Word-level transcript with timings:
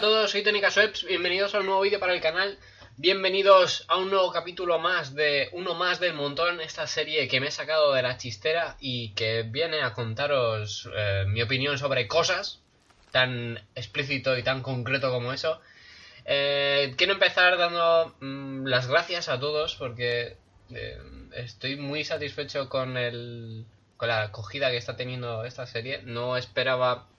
Todos, 0.00 0.30
soy 0.30 0.42
Tony 0.42 0.62
Sweps, 0.62 1.04
bienvenidos 1.04 1.54
a 1.54 1.58
un 1.58 1.66
nuevo 1.66 1.82
vídeo 1.82 2.00
para 2.00 2.14
el 2.14 2.22
canal, 2.22 2.58
bienvenidos 2.96 3.84
a 3.86 3.96
un 3.96 4.08
nuevo 4.08 4.32
capítulo 4.32 4.78
más 4.78 5.14
de 5.14 5.50
uno 5.52 5.74
más 5.74 6.00
del 6.00 6.14
montón, 6.14 6.62
esta 6.62 6.86
serie 6.86 7.28
que 7.28 7.38
me 7.38 7.48
he 7.48 7.50
sacado 7.50 7.92
de 7.92 8.00
la 8.00 8.16
chistera 8.16 8.78
y 8.80 9.10
que 9.10 9.42
viene 9.42 9.82
a 9.82 9.92
contaros 9.92 10.88
eh, 10.96 11.24
mi 11.28 11.42
opinión 11.42 11.76
sobre 11.76 12.08
cosas, 12.08 12.62
tan 13.10 13.62
explícito 13.74 14.38
y 14.38 14.42
tan 14.42 14.62
concreto 14.62 15.10
como 15.10 15.34
eso. 15.34 15.60
Eh, 16.24 16.94
quiero 16.96 17.12
empezar 17.12 17.58
dando 17.58 18.14
mm, 18.20 18.64
las 18.68 18.86
gracias 18.86 19.28
a 19.28 19.38
todos 19.38 19.76
porque 19.76 20.38
eh, 20.74 20.98
estoy 21.36 21.76
muy 21.76 22.04
satisfecho 22.04 22.70
con, 22.70 22.96
el, 22.96 23.66
con 23.98 24.08
la 24.08 24.22
acogida 24.22 24.70
que 24.70 24.78
está 24.78 24.96
teniendo 24.96 25.44
esta 25.44 25.66
serie, 25.66 26.00
no 26.04 26.38
esperaba 26.38 27.09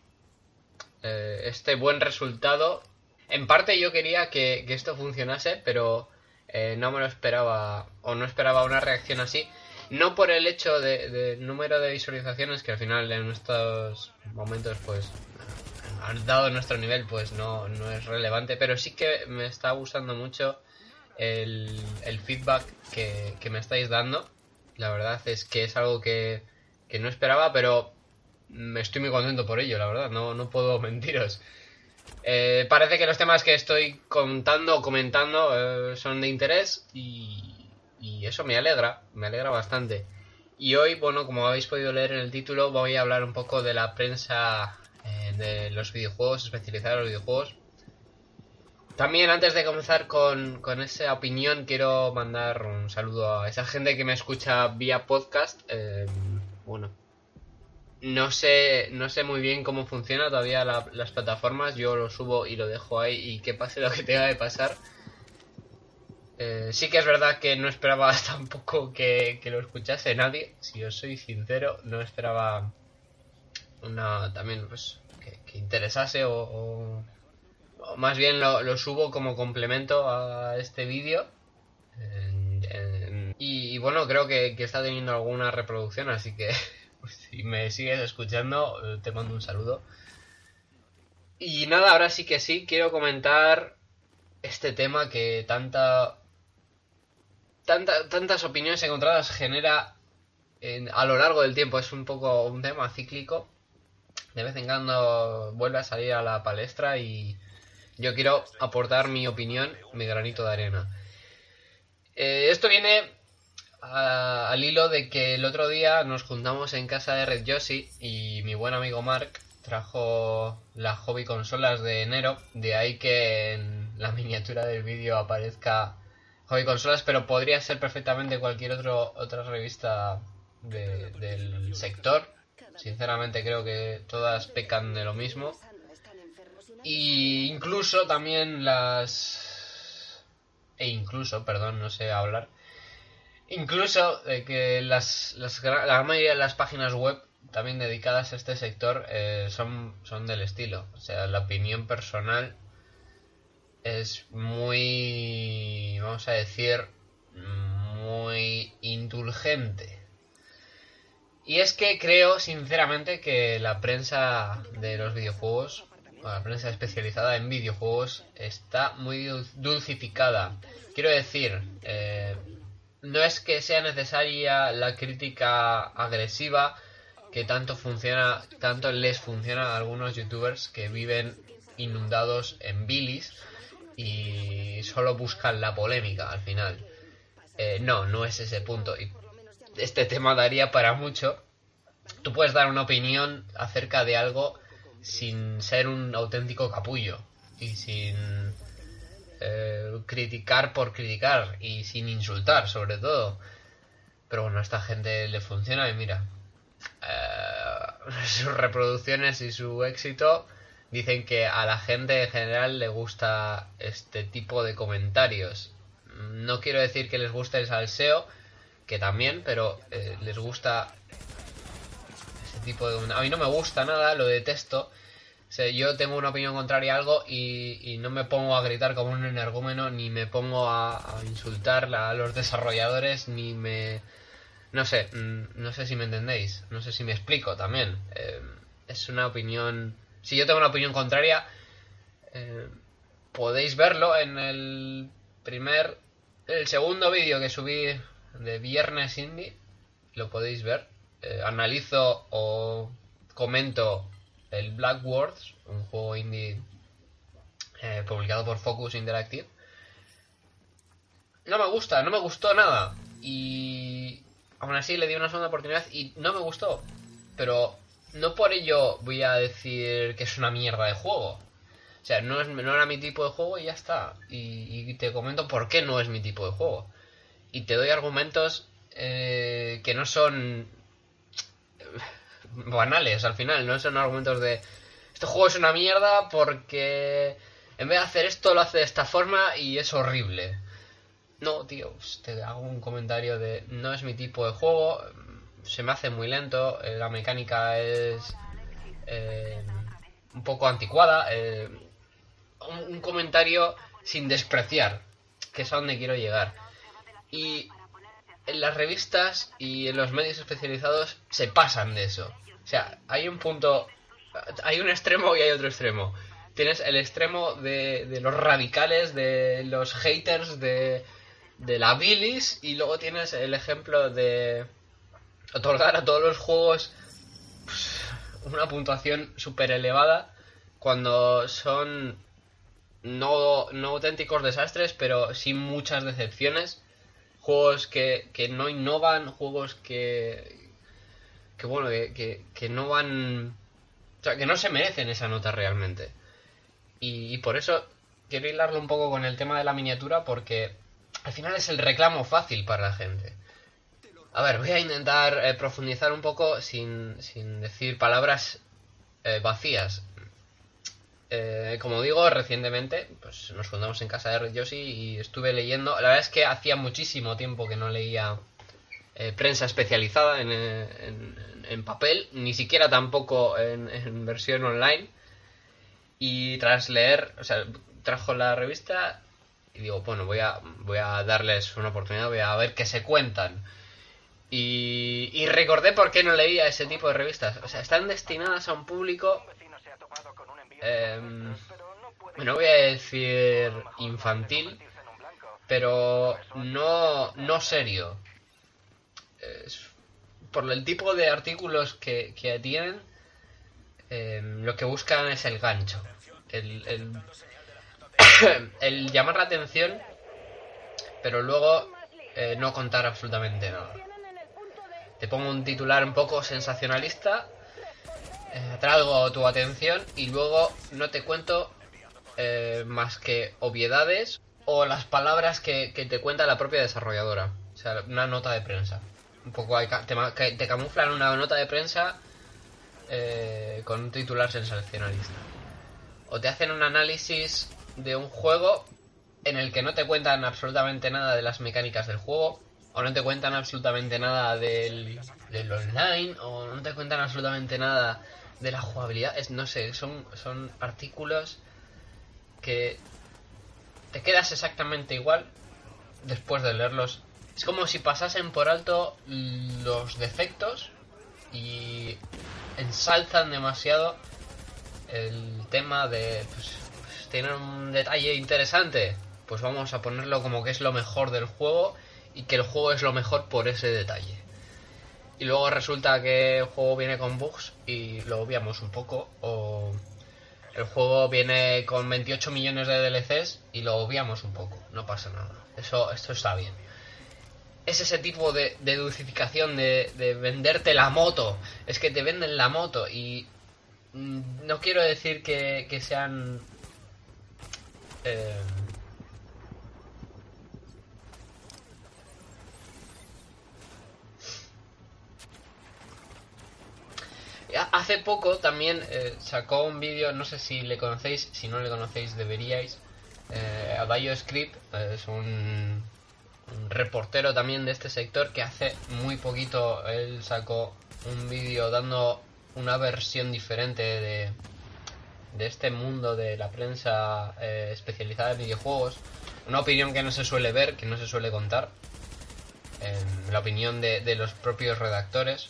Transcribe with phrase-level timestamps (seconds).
[1.03, 2.83] eh, este buen resultado.
[3.29, 6.09] En parte yo quería que, que esto funcionase, pero
[6.47, 9.47] eh, no me lo esperaba o no esperaba una reacción así.
[9.89, 15.11] No por el hecho de número de visualizaciones que al final en estos momentos pues
[16.25, 20.59] dado nuestro nivel pues no, no es relevante, pero sí que me está gustando mucho
[21.17, 24.29] el, el feedback que, que, me estáis dando.
[24.77, 26.43] La verdad es que es algo que,
[26.89, 27.93] que no esperaba, pero
[28.77, 31.41] estoy muy contento por ello, la verdad, no, no puedo mentiros.
[32.23, 37.67] Eh, parece que los temas que estoy contando o comentando eh, son de interés y,
[37.99, 40.05] y, eso me alegra, me alegra bastante.
[40.57, 43.63] Y hoy, bueno, como habéis podido leer en el título, voy a hablar un poco
[43.63, 47.55] de la prensa eh, de los videojuegos, especializada en los videojuegos.
[48.95, 53.97] También antes de comenzar con, con, esa opinión, quiero mandar un saludo a esa gente
[53.97, 55.61] que me escucha vía podcast.
[56.65, 56.91] bueno,
[58.01, 61.75] no sé, no sé muy bien cómo funciona todavía la, las plataformas.
[61.75, 64.75] Yo lo subo y lo dejo ahí y que pase lo que tenga que pasar.
[66.37, 70.55] Eh, sí que es verdad que no esperaba tampoco que, que, lo escuchase nadie.
[70.59, 72.73] Si os soy sincero, no esperaba
[73.83, 77.03] una también pues que, interesase o, o,
[77.97, 81.27] más bien lo, lo, subo como complemento a este vídeo.
[83.43, 86.49] Y, bueno, creo que, está teniendo alguna reproducción, así que
[87.07, 89.81] si me sigues escuchando, eh, te mando un saludo.
[91.39, 93.75] Y nada, ahora sí que sí, quiero comentar
[94.43, 96.19] este tema que tanta,
[97.65, 99.95] tanta tantas opiniones encontradas genera
[100.61, 101.79] en, a lo largo del tiempo.
[101.79, 103.49] Es un poco un tema cíclico.
[104.35, 107.37] De vez en cuando vuelve a salir a la palestra y
[107.97, 110.89] yo quiero aportar mi opinión, mi granito de arena.
[112.15, 113.20] Eh, esto viene
[113.81, 118.41] al hilo de que el otro día nos juntamos en casa de Red Yoshi y
[118.43, 124.11] mi buen amigo Mark trajo las hobby consolas de enero, de ahí que en la
[124.11, 125.95] miniatura del vídeo aparezca
[126.47, 130.21] hobby consolas, pero podría ser perfectamente cualquier otro, otra revista
[130.61, 132.27] de, del sector.
[132.75, 135.51] Sinceramente creo que todas pecan de lo mismo.
[136.83, 140.25] Y incluso también las...
[140.77, 142.49] E incluso, perdón, no sé hablar
[143.51, 148.37] Incluso eh, que las, las, la gran mayoría de las páginas web también dedicadas a
[148.37, 150.87] este sector eh, son, son del estilo.
[150.93, 152.55] O sea, la opinión personal
[153.83, 156.87] es muy, vamos a decir,
[157.97, 159.99] muy indulgente.
[161.45, 165.87] Y es que creo sinceramente que la prensa de los videojuegos,
[166.23, 170.55] la prensa especializada en videojuegos, está muy dulcificada.
[170.95, 172.37] Quiero decir, eh,
[173.01, 176.75] no es que sea necesaria la crítica agresiva
[177.31, 181.35] que tanto funciona, tanto les funciona a algunos youtubers que viven
[181.77, 183.33] inundados en bilis
[183.95, 186.85] y solo buscan la polémica al final.
[187.57, 188.99] Eh, no, no es ese punto.
[188.99, 189.11] Y
[189.77, 191.41] este tema daría para mucho.
[192.21, 194.59] Tú puedes dar una opinión acerca de algo
[195.01, 197.19] sin ser un auténtico capullo
[197.59, 198.53] y sin
[199.41, 203.39] eh, criticar por criticar y sin insultar sobre todo.
[204.29, 206.23] Pero bueno, a esta gente le funciona y mira,
[207.01, 210.47] eh, sus reproducciones y su éxito
[210.91, 215.73] dicen que a la gente en general le gusta este tipo de comentarios.
[216.15, 218.27] No quiero decir que les guste el salseo,
[218.85, 220.93] que también, pero eh, les gusta
[222.45, 223.13] ese tipo de...
[223.13, 224.91] A mí no me gusta nada, lo detesto.
[225.73, 229.25] Yo tengo una opinión contraria a algo y, no me pongo a gritar como un
[229.25, 234.01] energúmeno, ni me pongo a, insultar a los desarrolladores, ni me...
[234.71, 237.97] No sé, mm, no sé si me entendéis, no sé si me explico también.
[238.15, 238.41] Eh,
[238.87, 241.45] es una opinión si yo tengo una opinión contraria,
[242.33, 242.67] eh,
[243.31, 245.09] podéis verlo en el
[245.43, 245.97] primer,
[246.47, 247.99] el segundo vídeo que subí
[248.39, 249.55] de Viernes Indie,
[250.13, 250.87] lo podéis ver.
[251.23, 252.91] Eh, analizo o
[253.33, 254.09] comento
[254.51, 256.59] el Black Words, un juego indie
[257.81, 259.47] eh, publicado por Focus Interactive.
[261.45, 262.95] No me gusta, no me gustó nada.
[263.21, 264.21] Y
[264.59, 266.83] aún así le di una segunda oportunidad y no me gustó.
[267.37, 267.75] Pero
[268.13, 271.39] no por ello voy a decir que es una mierda de juego.
[272.01, 274.15] O sea, no, es, no era mi tipo de juego y ya está.
[274.29, 276.87] Y, te comento por qué no es mi tipo de juego.
[277.51, 280.67] Y te doy argumentos eh, que no son
[282.53, 283.65] banales al final.
[283.65, 284.61] No son argumentos de...
[285.13, 287.37] Este juego es una mierda porque
[287.77, 290.57] en vez de hacer esto lo hace de esta forma y es horrible.
[291.39, 295.03] No, tío, pues te hago un comentario de no es mi tipo de juego
[295.63, 298.35] se me hace muy lento, eh, la mecánica es
[299.07, 299.63] eh,
[300.33, 301.27] un poco anticuada.
[301.31, 301.69] Eh,
[302.87, 305.01] un, comentario sin despreciar,
[305.53, 306.53] que es a donde quiero llegar.
[307.29, 307.69] Y
[308.51, 312.33] en las revistas y en los medios especializados se pasan de eso.
[312.63, 313.87] O sea, hay un punto,
[314.63, 316.13] hay un extremo y hay otro extremo.
[316.53, 321.03] Tienes el extremo de, de los radicales, de los haters, de,
[321.57, 324.65] de la bilis, y luego tienes el ejemplo de
[325.53, 326.93] otorgar a todos los juegos
[327.65, 328.01] pues,
[328.43, 330.33] una puntuación súper elevada
[330.79, 332.17] cuando son
[333.03, 336.83] no, no auténticos desastres, pero sí muchas decepciones.
[337.51, 340.69] Juegos que, que no innovan, juegos que,
[341.57, 343.53] que bueno, que, que, no van...
[344.21, 346.13] O sea, que no se merecen esa nota realmente.
[347.01, 347.85] Y, por eso
[348.29, 350.73] quiero hilarlo un poco con el tema de la miniatura porque
[351.25, 353.33] al final es el reclamo fácil para la gente.
[354.31, 357.17] A ver, voy a intentar eh, profundizar un poco sin,
[357.59, 358.59] decir palabras
[359.25, 360.03] eh, vacías.
[361.33, 365.95] Eh, como digo, recientemente pues nos fundamos en casa de Yoshi y estuve leyendo.
[365.95, 368.37] La verdad es que hacía muchísimo tiempo que no leía
[369.35, 370.51] prensa especializada en,
[371.69, 375.09] en, papel, ni siquiera tampoco en, versión online.
[376.19, 377.65] Y tras leer, o sea,
[378.03, 379.21] trajo la revista
[379.73, 383.03] y digo, bueno, voy a, voy a darles una oportunidad, voy a ver qué se
[383.03, 383.63] cuentan.
[384.49, 387.57] Y, recordé por qué no leía ese tipo de revistas.
[387.63, 389.45] O sea, están destinadas a un público...
[390.81, 391.53] Em,
[392.37, 394.79] no voy a decir infantil,
[395.67, 398.17] pero no, no serio.
[400.51, 403.01] por el tipo de artículos que, que tienen,
[404.09, 406.01] em, lo que buscan es el gancho.
[406.49, 407.11] El, el,
[408.81, 410.01] el llamar la atención,
[411.21, 411.87] pero luego
[412.35, 414.01] eh, no contar absolutamente nada
[415.21, 417.51] te pongo un titular un poco sensacionalista,
[418.79, 421.71] traigo tu atención y luego no te cuento
[422.37, 427.51] eh, más que obviedades o las palabras que, te cuenta la propia desarrolladora.
[427.73, 429.01] O sea, una nota de prensa.
[429.45, 432.19] Un poco te, te camuflan una nota de prensa
[433.09, 435.33] eh, con un titular sensacionalista.
[436.29, 438.85] O te hacen un análisis de un juego
[439.43, 442.61] en el que no te cuentan absolutamente nada de las mecánicas del juego,
[442.93, 448.21] o no te cuentan absolutamente nada del, del online, o no te cuentan absolutamente nada
[448.61, 449.37] de la jugabilidad.
[449.37, 451.57] Es, no sé, son, son artículos
[452.61, 452.97] que
[454.11, 455.45] te quedas exactamente igual
[456.23, 457.21] después de leerlos.
[457.55, 460.89] Es como si pasasen por alto los defectos
[461.51, 462.17] y
[462.77, 464.15] ensalzan demasiado
[465.09, 466.71] el tema de pues,
[467.29, 469.17] pues, un detalle interesante.
[469.47, 471.95] Pues vamos a ponerlo como que es lo mejor del juego
[472.33, 474.40] y que el juego es lo mejor por ese detalle.
[475.41, 479.27] Y luego resulta que el juego viene con bugs y lo obviamos un poco.
[479.41, 479.91] O
[480.75, 484.77] el juego viene con 28 millones de DLCs y lo obviamos un poco.
[484.91, 485.55] No pasa nada.
[485.75, 486.71] Eso, esto está bien.
[487.87, 491.57] Es ese tipo de, dulcificación de, de venderte la moto.
[491.87, 493.47] Es que te venden la moto y
[494.13, 496.61] mm, no quiero decir que, que sean...
[498.25, 498.61] Eh,
[507.91, 511.89] Hace poco también eh, sacó un vídeo, no sé si le conocéis, si no le
[511.89, 512.97] conocéis deberíais.
[513.49, 516.03] Eh, Abayo Script eh, es un,
[516.89, 522.41] reportero también de este sector que hace muy poquito él sacó un vídeo dando
[522.75, 524.51] una versión diferente de,
[525.57, 529.17] de este mundo de la prensa eh, especializada en videojuegos.
[529.67, 531.89] Una opinión que no se suele ver, que no se suele contar.
[533.51, 535.69] la opinión de, de los propios redactores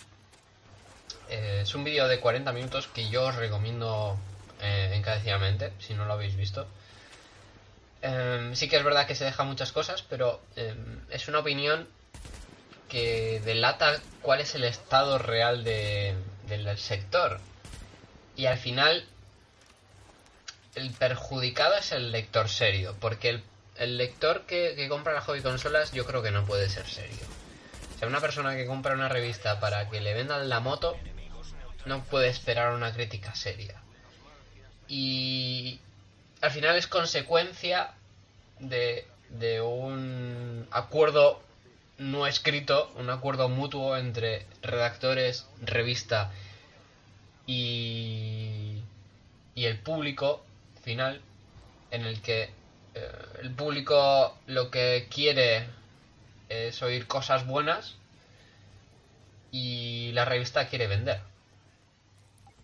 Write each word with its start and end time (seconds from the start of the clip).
eh, 1.31 1.61
es 1.63 1.73
un 1.75 1.85
vídeo 1.85 2.09
de 2.09 2.19
40 2.19 2.51
minutos 2.51 2.87
que 2.87 3.09
yo 3.09 3.23
os 3.23 3.35
recomiendo 3.35 4.17
eh, 4.61 4.91
encarecidamente, 4.93 5.71
si 5.79 5.93
no 5.93 6.05
lo 6.05 6.13
habéis 6.13 6.35
visto. 6.35 6.67
Em, 8.01 8.53
sí 8.53 8.67
que 8.67 8.75
es 8.75 8.83
verdad 8.83 9.07
que 9.07 9.15
se 9.15 9.23
deja 9.23 9.43
muchas 9.45 9.71
cosas, 9.71 10.03
pero 10.03 10.41
em, 10.57 10.99
es 11.09 11.29
una 11.29 11.39
opinión 11.39 11.87
que 12.89 13.41
delata 13.45 14.01
cuál 14.21 14.41
es 14.41 14.55
el 14.55 14.65
estado 14.65 15.17
real 15.17 15.63
del 15.63 16.77
sector. 16.77 17.39
Y 18.35 18.47
al 18.47 18.57
final, 18.57 19.05
el 20.75 20.91
perjudicado 20.91 21.75
es 21.75 21.93
el 21.93 22.11
lector 22.11 22.49
serio, 22.49 22.95
porque 22.99 23.41
el, 23.77 23.97
lector 23.97 24.41
que, 24.41 24.73
que 24.75 24.89
compra 24.89 25.13
las 25.13 25.23
hobby 25.23 25.41
consolas 25.41 25.93
yo 25.93 26.05
creo 26.05 26.21
que 26.21 26.31
no 26.31 26.45
puede 26.45 26.67
ser 26.67 26.85
serio. 26.87 27.25
O 27.95 27.99
sea, 27.99 28.09
una 28.09 28.19
persona 28.19 28.55
que 28.57 28.65
compra 28.65 28.93
una 28.93 29.07
revista 29.07 29.61
para 29.61 29.89
que 29.89 30.01
le 30.01 30.13
vendan 30.13 30.49
la 30.49 30.59
moto, 30.59 30.97
no 31.85 32.03
puede 32.03 32.29
esperar 32.29 32.73
una 32.73 32.93
crítica 32.93 33.35
seria. 33.35 33.81
Y 34.87 35.79
al 36.41 36.51
final 36.51 36.75
es 36.75 36.87
consecuencia 36.87 37.91
de, 38.59 39.07
de 39.29 39.61
un 39.61 40.67
acuerdo 40.71 41.41
no 41.97 42.25
escrito, 42.27 42.91
un 42.95 43.09
acuerdo 43.09 43.47
mutuo 43.47 43.95
entre 43.95 44.45
redactores, 44.61 45.47
revista 45.61 46.31
y, 47.45 48.81
y 49.55 49.65
el 49.65 49.79
público 49.79 50.43
final, 50.83 51.21
en 51.91 52.05
el 52.05 52.21
que 52.21 52.49
eh, 52.95 53.11
el 53.41 53.51
público 53.51 54.37
lo 54.47 54.71
que 54.71 55.07
quiere 55.13 55.67
es 56.49 56.81
oír 56.81 57.07
cosas 57.07 57.45
buenas 57.45 57.95
y 59.51 60.11
la 60.13 60.25
revista 60.25 60.67
quiere 60.67 60.87
vender 60.87 61.30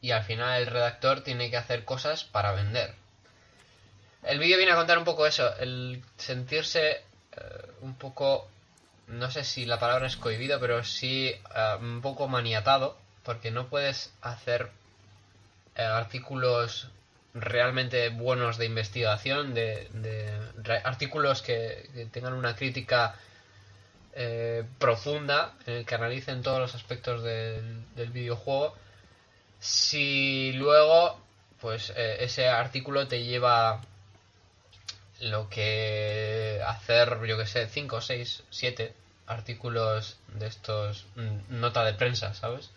y 0.02 0.12
al 0.12 0.24
final 0.24 0.62
el 0.62 0.68
redactor 0.68 1.22
tiene 1.22 1.50
que 1.50 1.58
hacer 1.58 1.84
cosas 1.84 2.24
para 2.24 2.52
vender. 2.52 2.94
El 4.24 4.40
vídeo 4.40 4.58
viene 4.58 4.74
a 4.74 4.76
contar 4.76 4.98
un 4.98 5.06
poco 5.06 5.26
eso, 5.26 5.56
el 5.58 6.04
sentirse 6.18 6.92
eh, 6.92 7.02
un 7.82 7.96
poco, 7.96 8.50
no 9.08 9.32
sé 9.32 9.44
si 9.44 9.66
la 9.66 9.80
palabra 9.80 10.08
es 10.08 10.18
cohibido, 10.18 10.60
pero 10.60 10.84
sí 10.84 11.28
eh, 11.30 11.78
un 11.80 12.02
poco 12.02 12.28
maniatado, 12.28 12.98
porque 13.24 13.52
no 13.52 13.68
puedes 13.68 14.14
hacer 14.22 14.70
eh, 15.76 15.82
artículos 15.82 16.90
realmente 17.34 18.10
buenos 18.10 18.58
de 18.58 18.66
investigación, 18.66 19.54
de, 19.54 19.88
artículos 20.84 21.42
que, 21.42 22.08
tengan 22.12 22.34
una 22.34 22.56
crítica 22.56 23.16
profunda, 24.80 25.54
en 25.68 25.76
el 25.76 25.86
que 25.86 25.94
analicen 25.94 26.42
todos 26.42 26.60
los 26.60 26.74
aspectos 26.74 27.22
del 27.22 28.10
videojuego 28.12 28.76
si 29.60 30.54
luego, 30.54 31.20
pues 31.60 31.92
eh, 31.96 32.18
ese 32.22 32.48
artículo 32.48 33.08
te 33.08 33.24
lleva 33.24 33.82
lo 35.20 35.50
que 35.50 36.62
hacer, 36.66 37.18
yo 37.26 37.38
que 37.38 37.48
sé, 37.48 37.68
5, 37.68 38.02
6, 38.02 38.44
7 38.50 38.94
artículos 39.26 40.18
de 40.34 40.48
estos, 40.48 41.06
mm, 41.16 41.60
nota 41.60 41.84
de 41.84 41.94
prensa, 41.94 42.34
¿sabes? 42.34 42.70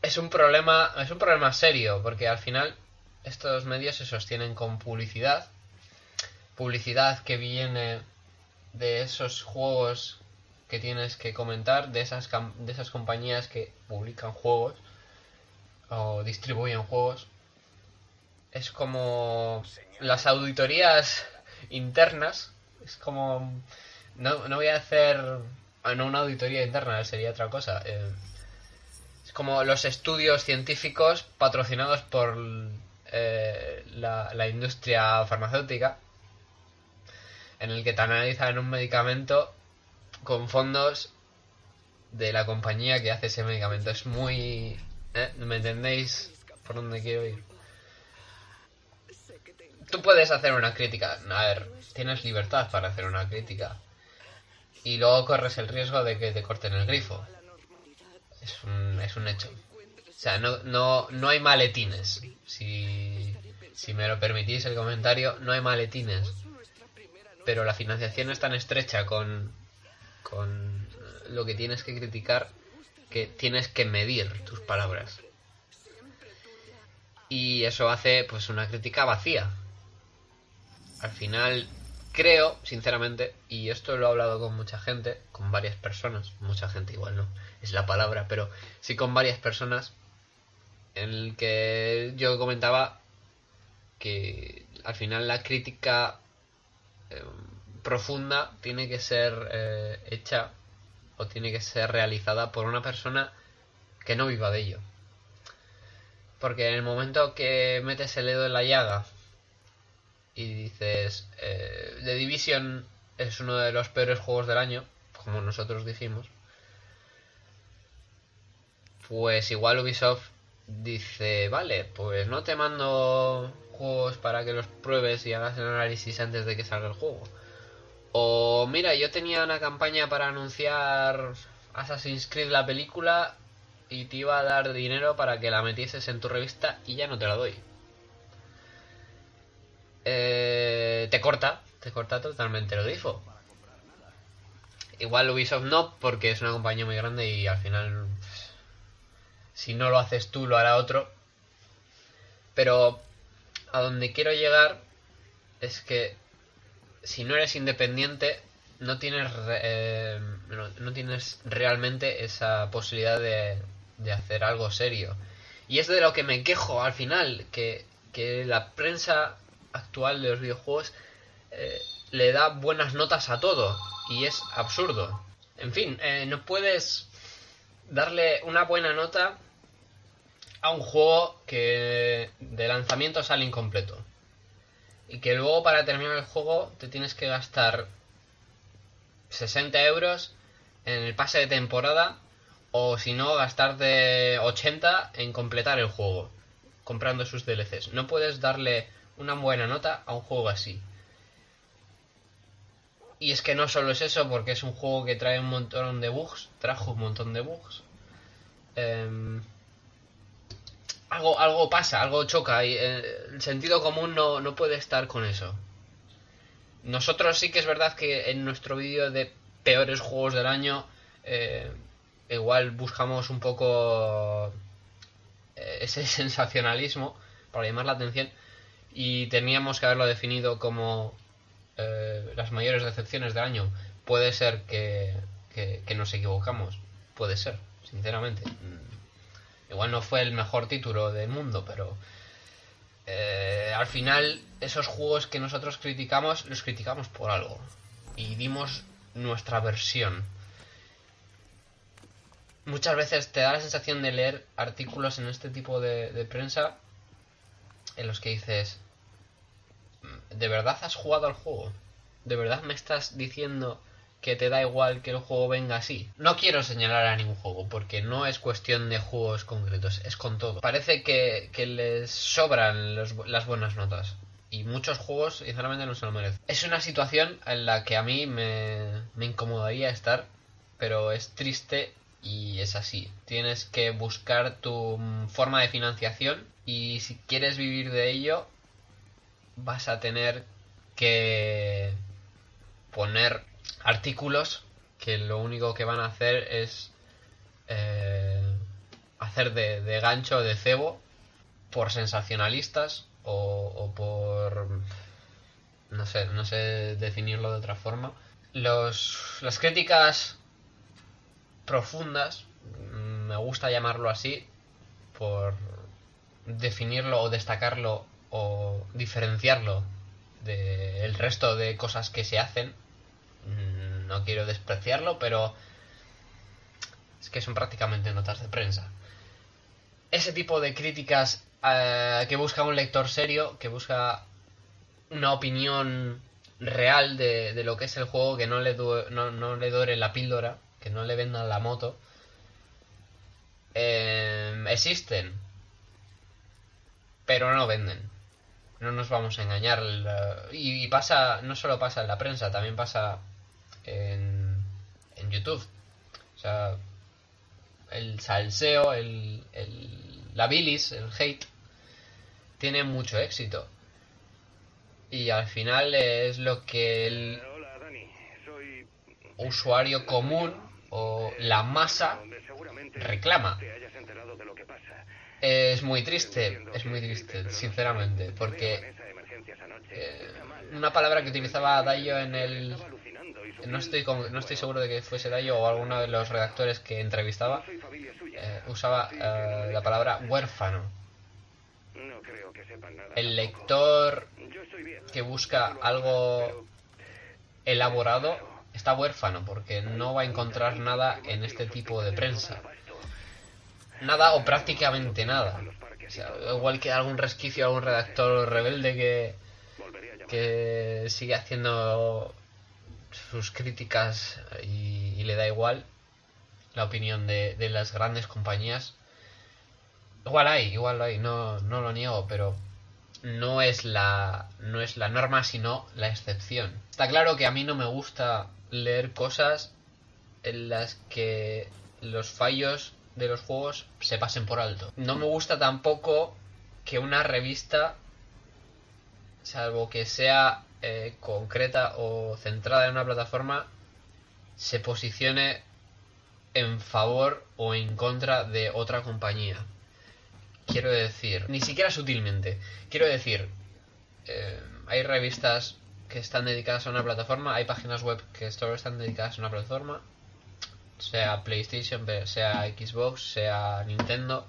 Es 0.00 0.16
un 0.18 0.30
problema, 0.30 0.92
es 0.98 1.10
un 1.10 1.18
problema 1.18 1.52
serio, 1.52 2.00
porque 2.02 2.26
al 2.26 2.38
final 2.38 2.74
estos 3.24 3.64
medios 3.66 3.96
se 3.96 4.06
sostienen 4.06 4.54
con 4.54 4.78
publicidad, 4.78 5.48
publicidad 6.56 7.22
que 7.22 7.36
viene 7.36 8.00
de 8.72 9.02
esos 9.02 9.42
juegos 9.42 10.21
que 10.72 10.80
tienes 10.80 11.16
que 11.16 11.34
comentar 11.34 11.92
de 11.92 12.00
esas, 12.00 12.30
de 12.30 12.72
esas 12.72 12.88
compañías 12.88 13.46
que 13.46 13.74
publican 13.88 14.32
juegos 14.32 14.74
o 15.90 16.24
distribuyen 16.24 16.82
juegos. 16.84 17.26
Es 18.52 18.70
como 18.70 19.62
las 20.00 20.26
auditorías 20.26 21.26
internas. 21.68 22.52
Es 22.82 22.96
como... 22.96 23.52
No, 24.16 24.48
no 24.48 24.56
voy 24.56 24.68
a 24.68 24.76
hacer... 24.76 25.20
Ah, 25.82 25.94
no 25.94 26.06
una 26.06 26.20
auditoría 26.20 26.64
interna, 26.64 27.04
sería 27.04 27.32
otra 27.32 27.50
cosa. 27.50 27.82
Eh, 27.84 28.10
es 29.26 29.32
como 29.32 29.64
los 29.64 29.84
estudios 29.84 30.42
científicos 30.42 31.26
patrocinados 31.36 32.00
por 32.00 32.38
eh, 33.12 33.84
la, 33.96 34.32
la 34.32 34.48
industria 34.48 35.26
farmacéutica 35.26 35.98
en 37.60 37.72
el 37.72 37.84
que 37.84 37.92
te 37.92 38.00
analizan 38.00 38.56
un 38.56 38.70
medicamento 38.70 39.54
con 40.24 40.48
fondos 40.48 41.12
de 42.12 42.32
la 42.32 42.46
compañía 42.46 43.02
que 43.02 43.10
hace 43.10 43.26
ese 43.26 43.44
medicamento. 43.44 43.90
Es 43.90 44.06
muy... 44.06 44.78
¿eh? 45.14 45.32
¿Me 45.38 45.56
entendéis 45.56 46.30
por 46.64 46.76
dónde 46.76 47.02
quiero 47.02 47.26
ir? 47.26 47.42
Tú 49.90 50.00
puedes 50.02 50.30
hacer 50.30 50.52
una 50.52 50.74
crítica. 50.74 51.18
A 51.30 51.46
ver, 51.46 51.70
tienes 51.94 52.24
libertad 52.24 52.70
para 52.70 52.88
hacer 52.88 53.04
una 53.04 53.28
crítica. 53.28 53.78
Y 54.84 54.96
luego 54.96 55.24
corres 55.26 55.58
el 55.58 55.68
riesgo 55.68 56.02
de 56.02 56.18
que 56.18 56.32
te 56.32 56.42
corten 56.42 56.72
el 56.72 56.86
grifo. 56.86 57.24
Es 58.40 58.62
un, 58.64 59.00
es 59.00 59.16
un 59.16 59.28
hecho. 59.28 59.50
O 60.08 60.12
sea, 60.12 60.38
no, 60.38 60.58
no, 60.58 61.08
no 61.10 61.28
hay 61.28 61.40
maletines. 61.40 62.22
Si, 62.46 63.36
si 63.74 63.94
me 63.94 64.08
lo 64.08 64.18
permitís 64.18 64.64
el 64.64 64.74
comentario, 64.74 65.36
no 65.40 65.52
hay 65.52 65.60
maletines. 65.60 66.32
Pero 67.44 67.64
la 67.64 67.74
financiación 67.74 68.30
es 68.30 68.38
tan 68.38 68.54
estrecha 68.54 69.04
con, 69.04 69.52
con 70.32 70.88
lo 71.28 71.44
que 71.44 71.54
tienes 71.54 71.84
que 71.84 71.96
criticar 71.96 72.48
que 73.10 73.26
tienes 73.26 73.68
que 73.68 73.84
medir 73.84 74.32
tus 74.44 74.60
palabras. 74.60 75.20
Y 77.28 77.64
eso 77.64 77.90
hace 77.90 78.24
pues 78.24 78.48
una 78.48 78.66
crítica 78.66 79.04
vacía. 79.04 79.50
Al 81.00 81.10
final 81.10 81.68
creo, 82.12 82.58
sinceramente, 82.62 83.34
y 83.50 83.68
esto 83.68 83.96
lo 83.98 84.06
he 84.06 84.10
hablado 84.10 84.40
con 84.40 84.56
mucha 84.56 84.78
gente, 84.78 85.20
con 85.32 85.52
varias 85.52 85.76
personas, 85.76 86.32
mucha 86.40 86.68
gente 86.70 86.94
igual 86.94 87.16
no, 87.16 87.28
es 87.60 87.72
la 87.72 87.84
palabra, 87.84 88.26
pero 88.28 88.48
sí 88.80 88.96
con 88.96 89.12
varias 89.12 89.38
personas, 89.38 89.92
en 90.94 91.10
el 91.10 91.36
que 91.36 92.14
yo 92.16 92.38
comentaba 92.38 93.00
que 93.98 94.64
al 94.84 94.94
final 94.94 95.28
la 95.28 95.42
crítica 95.42 96.18
eh, 97.10 97.22
profunda 97.82 98.52
tiene 98.60 98.88
que 98.88 98.98
ser 98.98 99.48
eh, 99.52 100.00
hecha 100.06 100.50
o 101.16 101.26
tiene 101.26 101.52
que 101.52 101.60
ser 101.60 101.90
realizada 101.92 102.52
por 102.52 102.66
una 102.66 102.82
persona 102.82 103.32
que 104.04 104.16
no 104.16 104.26
viva 104.26 104.50
de 104.50 104.60
ello. 104.60 104.80
Porque 106.38 106.68
en 106.68 106.74
el 106.74 106.82
momento 106.82 107.34
que 107.34 107.80
metes 107.84 108.16
el 108.16 108.26
dedo 108.26 108.46
en 108.46 108.52
la 108.52 108.64
llaga 108.64 109.04
y 110.34 110.52
dices, 110.52 111.28
eh, 111.38 112.00
The 112.04 112.14
Division 112.14 112.86
es 113.18 113.40
uno 113.40 113.56
de 113.56 113.72
los 113.72 113.88
peores 113.88 114.18
juegos 114.18 114.46
del 114.46 114.58
año, 114.58 114.84
como 115.12 115.40
nosotros 115.40 115.84
dijimos, 115.84 116.26
pues 119.08 119.50
igual 119.50 119.78
Ubisoft 119.78 120.30
dice, 120.66 121.48
vale, 121.48 121.84
pues 121.84 122.26
no 122.28 122.42
te 122.42 122.56
mando 122.56 123.52
juegos 123.72 124.16
para 124.16 124.44
que 124.44 124.52
los 124.52 124.66
pruebes 124.66 125.26
y 125.26 125.34
hagas 125.34 125.58
el 125.58 125.66
análisis 125.66 126.18
antes 126.20 126.46
de 126.46 126.56
que 126.56 126.64
salga 126.64 126.88
el 126.88 126.94
juego. 126.94 127.22
O 128.12 128.66
mira, 128.66 128.94
yo 128.94 129.10
tenía 129.10 129.42
una 129.42 129.58
campaña 129.58 130.08
para 130.08 130.28
anunciar 130.28 131.32
Assassin's 131.74 132.26
Creed 132.26 132.50
la 132.50 132.66
película 132.66 133.34
y 133.88 134.04
te 134.04 134.18
iba 134.18 134.38
a 134.38 134.42
dar 134.42 134.72
dinero 134.72 135.16
para 135.16 135.40
que 135.40 135.50
la 135.50 135.62
metieses 135.62 136.08
en 136.08 136.20
tu 136.20 136.28
revista 136.28 136.78
y 136.86 136.96
ya 136.96 137.06
no 137.06 137.18
te 137.18 137.26
la 137.26 137.36
doy. 137.36 137.54
Eh, 140.04 141.08
te 141.10 141.20
corta, 141.20 141.62
te 141.80 141.92
corta 141.92 142.20
totalmente 142.20 142.76
lo 142.76 142.84
difo. 142.84 143.22
Igual 144.98 145.30
Ubisoft 145.30 145.64
no, 145.64 145.94
porque 145.98 146.30
es 146.30 146.40
una 146.42 146.52
compañía 146.52 146.84
muy 146.84 146.96
grande 146.96 147.28
y 147.28 147.46
al 147.46 147.58
final, 147.58 148.06
si 149.54 149.74
no 149.74 149.90
lo 149.90 149.98
haces 149.98 150.30
tú, 150.30 150.46
lo 150.46 150.56
hará 150.56 150.76
otro. 150.76 151.10
Pero 152.54 153.00
a 153.72 153.80
donde 153.80 154.12
quiero 154.12 154.32
llegar 154.32 154.80
es 155.60 155.80
que 155.80 156.16
si 157.02 157.24
no 157.24 157.34
eres 157.34 157.56
independiente, 157.56 158.40
no 158.80 158.98
tienes, 158.98 159.30
eh, 159.48 160.20
no, 160.78 160.92
tienes 160.92 161.40
realmente 161.44 162.24
esa 162.24 162.70
posibilidad 162.70 163.20
de, 163.20 163.58
de, 163.98 164.12
hacer 164.12 164.44
algo 164.44 164.70
serio. 164.70 165.16
Y 165.68 165.78
es 165.78 165.86
de 165.86 166.00
lo 166.00 166.12
que 166.12 166.24
me 166.24 166.42
quejo 166.42 166.82
al 166.82 166.92
final, 166.92 167.46
que, 167.52 167.84
que 168.12 168.44
la 168.44 168.72
prensa 168.72 169.36
actual 169.72 170.22
de 170.22 170.30
los 170.30 170.40
videojuegos 170.40 170.92
eh, 171.50 171.80
le 172.10 172.32
da 172.32 172.48
buenas 172.48 172.94
notas 172.94 173.30
a 173.30 173.40
todo. 173.40 173.78
Y 174.10 174.24
es 174.24 174.42
absurdo. 174.54 175.24
En 175.58 175.72
fin, 175.72 175.98
eh, 176.02 176.26
no 176.26 176.44
puedes 176.44 177.08
darle 177.88 178.42
una 178.44 178.64
buena 178.64 178.92
nota 178.92 179.38
a 180.60 180.70
un 180.70 180.80
juego 180.80 181.40
que 181.46 182.30
de 182.40 182.68
lanzamiento 182.68 183.22
sale 183.22 183.44
incompleto. 183.44 183.98
Y 185.12 185.18
que 185.18 185.34
luego 185.34 185.62
para 185.62 185.84
terminar 185.84 186.16
el 186.16 186.24
juego 186.24 186.72
te 186.78 186.88
tienes 186.88 187.14
que 187.14 187.26
gastar 187.26 187.86
60 189.28 189.84
euros 189.84 190.32
en 190.86 191.02
el 191.02 191.14
pase 191.14 191.38
de 191.38 191.46
temporada 191.46 192.16
o 192.70 192.96
si 192.96 193.12
no 193.12 193.34
gastarte 193.34 194.38
80 194.38 195.10
en 195.12 195.34
completar 195.34 195.78
el 195.78 195.88
juego 195.88 196.30
comprando 196.84 197.26
sus 197.26 197.44
DLCs. 197.44 197.92
No 197.92 198.06
puedes 198.06 198.40
darle 198.40 198.88
una 199.18 199.34
buena 199.34 199.66
nota 199.66 200.02
a 200.06 200.14
un 200.14 200.22
juego 200.22 200.48
así. 200.48 200.80
Y 203.18 203.32
es 203.32 203.42
que 203.42 203.54
no 203.54 203.68
solo 203.68 203.90
es 203.90 204.00
eso, 204.00 204.30
porque 204.30 204.52
es 204.52 204.62
un 204.62 204.72
juego 204.72 205.04
que 205.04 205.14
trae 205.14 205.38
un 205.38 205.50
montón 205.50 206.00
de 206.00 206.08
bugs, 206.08 206.48
trajo 206.58 206.92
un 206.92 207.00
montón 207.00 207.34
de 207.34 207.42
bugs. 207.42 207.82
Em, 208.76 209.42
algo, 211.12 211.38
algo 211.38 211.68
pasa, 211.68 212.00
algo 212.00 212.24
choca 212.24 212.64
y 212.64 212.74
eh, 212.74 213.02
el 213.32 213.42
sentido 213.42 213.82
común 213.82 214.14
no, 214.14 214.40
no 214.40 214.54
puede 214.54 214.76
estar 214.76 215.06
con 215.06 215.24
eso. 215.24 215.54
Nosotros 216.84 217.38
sí 217.38 217.50
que 217.50 217.58
es 217.58 217.66
verdad 217.66 217.94
que 217.94 218.30
en 218.30 218.44
nuestro 218.44 218.76
vídeo 218.76 219.10
de 219.10 219.30
peores 219.62 220.00
juegos 220.00 220.34
del 220.34 220.46
año, 220.46 220.86
eh, 221.24 221.70
igual 222.28 222.70
buscamos 222.70 223.30
un 223.30 223.40
poco 223.40 224.52
eh, 225.56 225.78
ese 225.82 226.06
sensacionalismo 226.20 227.16
para 227.52 227.66
llamar 227.66 227.84
la 227.84 227.92
atención 227.92 228.30
y 228.94 229.26
teníamos 229.26 229.80
que 229.80 229.86
haberlo 229.86 230.06
definido 230.06 230.58
como 230.58 231.14
eh, 231.76 232.32
las 232.36 232.52
mayores 232.52 232.82
decepciones 232.82 233.34
del 233.34 233.44
año, 233.44 233.70
puede 234.06 234.32
ser 234.32 234.62
que, 234.62 235.14
nos 235.94 236.12
equivocamos. 236.14 236.78
Puede 237.14 237.36
ser, 237.36 237.58
sinceramente. 237.84 238.42
Mm, 239.72 239.74
igual 239.74 239.90
no 239.90 240.02
fue 240.02 240.22
el 240.22 240.32
mejor 240.32 240.68
título 240.68 241.12
del 241.12 241.28
mundo, 241.28 241.64
pero 241.64 241.96
eh, 243.06 243.72
al 243.76 243.86
final 243.86 244.40
esos 244.60 244.86
juegos 244.86 245.26
que 245.26 245.40
nosotros 245.40 245.78
criticamos, 245.78 246.46
los 246.46 246.62
criticamos 246.62 247.08
por 247.08 247.30
algo. 247.30 247.58
Y 248.16 248.34
dimos 248.36 248.84
nuestra 249.14 249.60
versión. 249.60 250.24
Muchas 252.64 252.94
veces 252.94 253.32
te 253.32 253.40
da 253.40 253.52
la 253.52 253.60
sensación 253.60 254.02
de 254.02 254.12
leer 254.12 254.46
artículos 254.56 255.18
en 255.18 255.26
este 255.26 255.50
tipo 255.50 255.80
de 255.80 256.26
prensa 256.30 256.76
en 257.96 258.06
los 258.06 258.20
que 258.20 258.30
dices, 258.30 258.78
¿de 260.30 260.48
verdad 260.48 260.78
has 260.82 260.94
jugado 260.94 261.26
al 261.26 261.32
juego? 261.32 261.72
¿De 262.24 262.36
verdad 262.36 262.62
me 262.62 262.74
estás 262.74 263.18
diciendo 263.18 263.80
que 264.22 264.36
te 264.36 264.48
da 264.48 264.62
igual 264.62 265.02
que 265.02 265.10
el 265.10 265.18
juego 265.18 265.48
venga 265.48 265.76
así? 265.76 266.08
No 266.16 266.36
quiero 266.36 266.62
señalar 266.62 267.06
a 267.06 267.16
ningún 267.16 267.34
juego, 267.34 267.68
porque 267.68 268.00
no 268.00 268.24
es 268.24 268.38
cuestión 268.38 268.88
de 268.88 268.98
juegos 268.98 269.44
concretos, 269.44 270.00
es 270.04 270.16
con 270.16 270.38
todo. 270.38 270.60
Parece 270.60 271.02
que, 271.02 271.50
les 271.66 272.10
sobran 272.10 272.94
las 272.94 273.46
buenas 273.46 273.76
notas. 273.76 274.16
Y 274.50 274.64
muchos 274.64 274.98
juegos, 274.98 275.38
sinceramente, 275.38 275.86
no 275.86 275.94
se 275.94 276.06
lo 276.06 276.12
merecen. 276.12 276.38
Es 276.46 276.62
una 276.62 276.80
situación 276.80 277.40
en 277.46 277.66
la 277.66 277.84
que 277.84 277.96
a 277.96 278.02
mí 278.02 278.26
me, 278.26 279.02
incomodaría 279.18 279.90
estar, 279.90 280.26
pero 280.78 281.10
es 281.10 281.30
triste 281.30 281.92
y 282.22 282.60
es 282.60 282.76
así. 282.76 283.10
Tienes 283.24 283.64
que 283.64 283.90
buscar 283.90 284.56
tu 284.56 285.00
forma 285.28 285.62
de 285.62 285.68
financiación 285.68 286.46
y 286.64 287.00
si 287.00 287.16
quieres 287.26 287.56
vivir 287.56 287.90
de 287.90 288.10
ello, 288.10 288.46
vas 289.56 289.88
a 289.88 290.00
tener 290.00 290.44
que 290.94 291.94
poner 292.92 293.42
artículos 293.82 294.64
que 294.98 295.18
lo 295.18 295.38
único 295.38 295.74
que 295.74 295.84
van 295.84 296.00
a 296.00 296.06
hacer 296.06 296.46
es 296.50 296.92
eh, 297.68 298.42
hacer 299.18 299.52
de, 299.54 300.00
gancho 300.00 300.40
de 300.40 300.54
cebo 300.54 301.00
por 301.70 301.90
sensacionalistas 301.90 303.06
o, 303.24 303.92
por 303.94 304.68
no 305.90 306.06
sé 306.06 306.26
no 306.26 306.44
sé 306.44 306.96
definirlo 306.96 307.52
de 307.52 307.58
otra 307.58 307.76
forma 307.76 308.12
los 308.52 309.38
las 309.42 309.58
críticas 309.58 310.36
profundas 311.66 312.44
mm, 312.92 313.28
me 313.28 313.36
gusta 313.36 313.70
llamarlo 313.70 314.10
así 314.10 314.46
por 315.18 315.54
definirlo 316.46 317.20
o 317.20 317.30
destacarlo 317.30 318.04
o 318.30 318.80
diferenciarlo 318.94 319.84
del 320.44 321.14
resto 321.14 321.56
de 321.56 321.76
cosas 321.76 322.10
que 322.10 322.24
se 322.24 322.38
hacen. 322.38 322.74
Mm, 323.46 324.06
no 324.06 324.24
quiero 324.24 324.46
despreciarlo, 324.46 325.18
pero 325.18 325.54
es 327.20 327.30
que 327.30 327.40
son 327.40 327.54
prácticamente 327.54 328.12
notas 328.12 328.40
de 328.40 328.48
prensa. 328.48 328.90
Ese 330.10 330.32
tipo 330.32 330.60
de 330.60 330.74
críticas 330.74 331.44
eh, 331.64 332.26
que 332.28 332.36
busca 332.36 332.62
un 332.62 332.76
lector 332.76 333.08
serio, 333.08 333.58
que 333.58 333.68
busca 333.68 334.24
una 335.10 335.32
opinión 335.32 336.20
real 336.60 337.16
de, 337.16 337.60
lo 337.64 337.76
que 337.76 337.86
es 337.86 337.96
el 337.96 338.04
juego, 338.04 338.36
que 338.36 338.46
no 338.46 338.60
le, 338.60 338.74
no, 338.74 339.56
le 339.56 339.70
dore 339.70 339.96
la 339.96 340.12
píldora, 340.12 340.58
que 340.80 340.90
no 340.90 341.04
le 341.04 341.16
vendan 341.16 341.48
la 341.48 341.58
moto, 341.58 341.98
eh, 343.74 344.64
existen, 344.68 345.32
pero 347.26 347.54
no 347.54 347.66
venden 347.66 348.12
no 348.82 348.90
nos 348.92 349.08
vamos 349.08 349.38
a 349.38 349.42
engañar. 349.42 349.80
Y, 350.52 350.86
pasa, 350.88 351.40
no 351.42 351.56
solo 351.56 351.78
pasa 351.78 352.02
en 352.02 352.08
la 352.08 352.18
prensa, 352.18 352.50
también 352.50 352.76
pasa 352.76 353.18
en, 353.84 354.56
en 355.16 355.30
YouTube. 355.30 355.62
O 356.36 356.38
sea, 356.38 356.76
el 357.90 358.20
salseo, 358.20 358.92
el, 358.92 359.44
el, 359.52 360.34
la 360.34 360.46
bilis, 360.46 360.92
el 360.92 361.08
hate, 361.18 361.44
tiene 362.58 362.84
mucho 362.84 363.18
éxito. 363.18 363.68
Y 365.10 365.30
al 365.30 365.46
final 365.46 365.94
es 365.94 366.38
lo 366.38 366.64
que 366.64 367.06
el 367.06 367.42
usuario 369.36 370.06
común 370.06 370.54
o 370.90 371.32
la 371.38 371.62
masa 371.62 372.20
reclama. 372.94 373.58
Es 375.40 375.82
muy 375.82 376.02
triste, 376.02 376.64
es 376.72 376.86
muy 376.86 377.00
triste, 377.00 377.50
sinceramente, 377.50 378.32
porque 378.32 378.94
eh, 379.90 380.30
una 380.72 380.92
palabra 380.92 381.22
que 381.22 381.30
utilizaba 381.30 381.82
Dayo 381.82 382.16
en 382.18 382.34
el... 382.34 382.76
No 383.66 383.78
estoy, 383.78 384.04
no 384.04 384.38
estoy 384.38 384.56
seguro 384.56 384.80
de 384.80 384.88
que 384.88 385.02
fuese 385.02 385.30
Dayo 385.30 385.58
o 385.58 385.66
alguno 385.66 386.00
de 386.00 386.08
los 386.08 386.28
redactores 386.28 386.80
que 386.80 387.00
entrevistaba, 387.00 387.64
eh, 387.68 388.62
usaba 388.66 389.08
eh, 389.12 389.70
la 389.72 389.82
palabra 389.82 390.20
huérfano. 390.28 390.82
El 393.14 393.36
lector 393.36 394.26
que 395.12 395.20
busca 395.22 395.76
algo 395.82 396.66
elaborado 397.64 398.36
está 398.74 398.94
huérfano 398.94 399.44
porque 399.44 399.82
no 399.82 400.14
va 400.14 400.22
a 400.22 400.24
encontrar 400.24 400.78
nada 400.78 401.20
en 401.24 401.44
este 401.44 401.66
tipo 401.66 402.02
de 402.02 402.12
prensa 402.12 402.60
nada 404.02 404.34
o 404.34 404.44
prácticamente 404.44 405.24
nada. 405.24 405.60
igual 406.50 406.80
que 406.80 406.92
algún 406.92 407.18
resquicio, 407.18 407.66
algún 407.66 407.82
redactor 407.82 408.48
rebelde 408.48 408.94
que, 408.94 409.34
que 410.28 411.04
sigue 411.08 411.34
haciendo 411.34 412.34
sus 413.12 413.50
críticas 413.50 414.40
y, 414.62 415.22
le 415.24 415.36
da 415.36 415.46
igual 415.46 415.84
la 416.74 416.84
opinión 416.84 417.26
de, 417.26 417.56
las 417.70 417.92
grandes 417.92 418.26
compañías. 418.26 418.94
Igual 420.26 420.48
hay, 420.48 420.72
igual 420.72 421.00
hay, 421.02 421.18
no, 421.18 421.60
no 421.60 421.80
lo 421.80 421.92
niego, 421.92 422.26
pero 422.28 422.56
no 423.22 423.62
es 423.62 423.84
la 423.84 424.48
no 424.58 424.80
es 424.80 424.96
la 424.96 425.08
norma 425.08 425.44
sino 425.44 425.86
la 425.94 426.08
excepción. 426.08 426.72
Está 426.90 427.08
claro 427.08 427.36
que 427.36 427.46
a 427.46 427.50
mí 427.50 427.64
no 427.64 427.74
me 427.74 427.86
gusta 427.86 428.48
leer 428.70 429.12
cosas 429.12 429.72
en 430.42 430.68
las 430.68 430.96
que 431.08 431.68
los 432.00 432.30
fallos 432.30 432.94
de 433.14 433.28
los 433.28 433.40
juegos 433.40 433.86
se 434.00 434.18
pasen 434.18 434.46
por 434.46 434.58
alto. 434.58 434.92
No 434.96 435.14
me 435.16 435.26
gusta 435.26 435.58
tampoco 435.58 436.36
que 436.84 436.98
una 436.98 437.22
revista, 437.22 437.94
salvo 439.52 439.90
que 439.90 440.06
sea 440.06 440.62
eh, 440.80 441.14
concreta 441.20 441.94
o 441.98 442.36
centrada 442.38 442.86
en 442.86 442.92
una 442.92 443.04
plataforma, 443.04 443.66
se 444.56 444.80
posicione 444.80 445.62
en 446.54 446.80
favor 446.80 447.44
o 447.56 447.74
en 447.74 447.96
contra 447.96 448.44
de 448.44 448.70
otra 448.70 449.02
compañía. 449.02 449.58
Quiero 450.66 450.90
decir, 450.90 451.50
ni 451.50 451.60
siquiera 451.60 451.90
sutilmente. 451.90 452.58
Quiero 452.88 453.06
decir, 453.06 453.48
eh, 454.26 454.60
hay 454.86 455.02
revistas 455.02 455.76
que 456.08 456.18
están 456.18 456.44
dedicadas 456.46 456.86
a 456.86 456.90
una 456.90 457.02
plataforma, 457.02 457.54
hay 457.54 457.64
páginas 457.64 458.02
web 458.02 458.22
que 458.32 458.50
solo 458.50 458.74
están 458.74 458.98
dedicadas 458.98 459.36
a 459.36 459.42
una 459.42 459.50
plataforma, 459.50 460.00
sea 460.98 461.42
PlayStation, 461.44 462.06
sea 462.26 462.64
Xbox, 462.76 463.32
sea 463.32 463.82
Nintendo, 463.84 464.46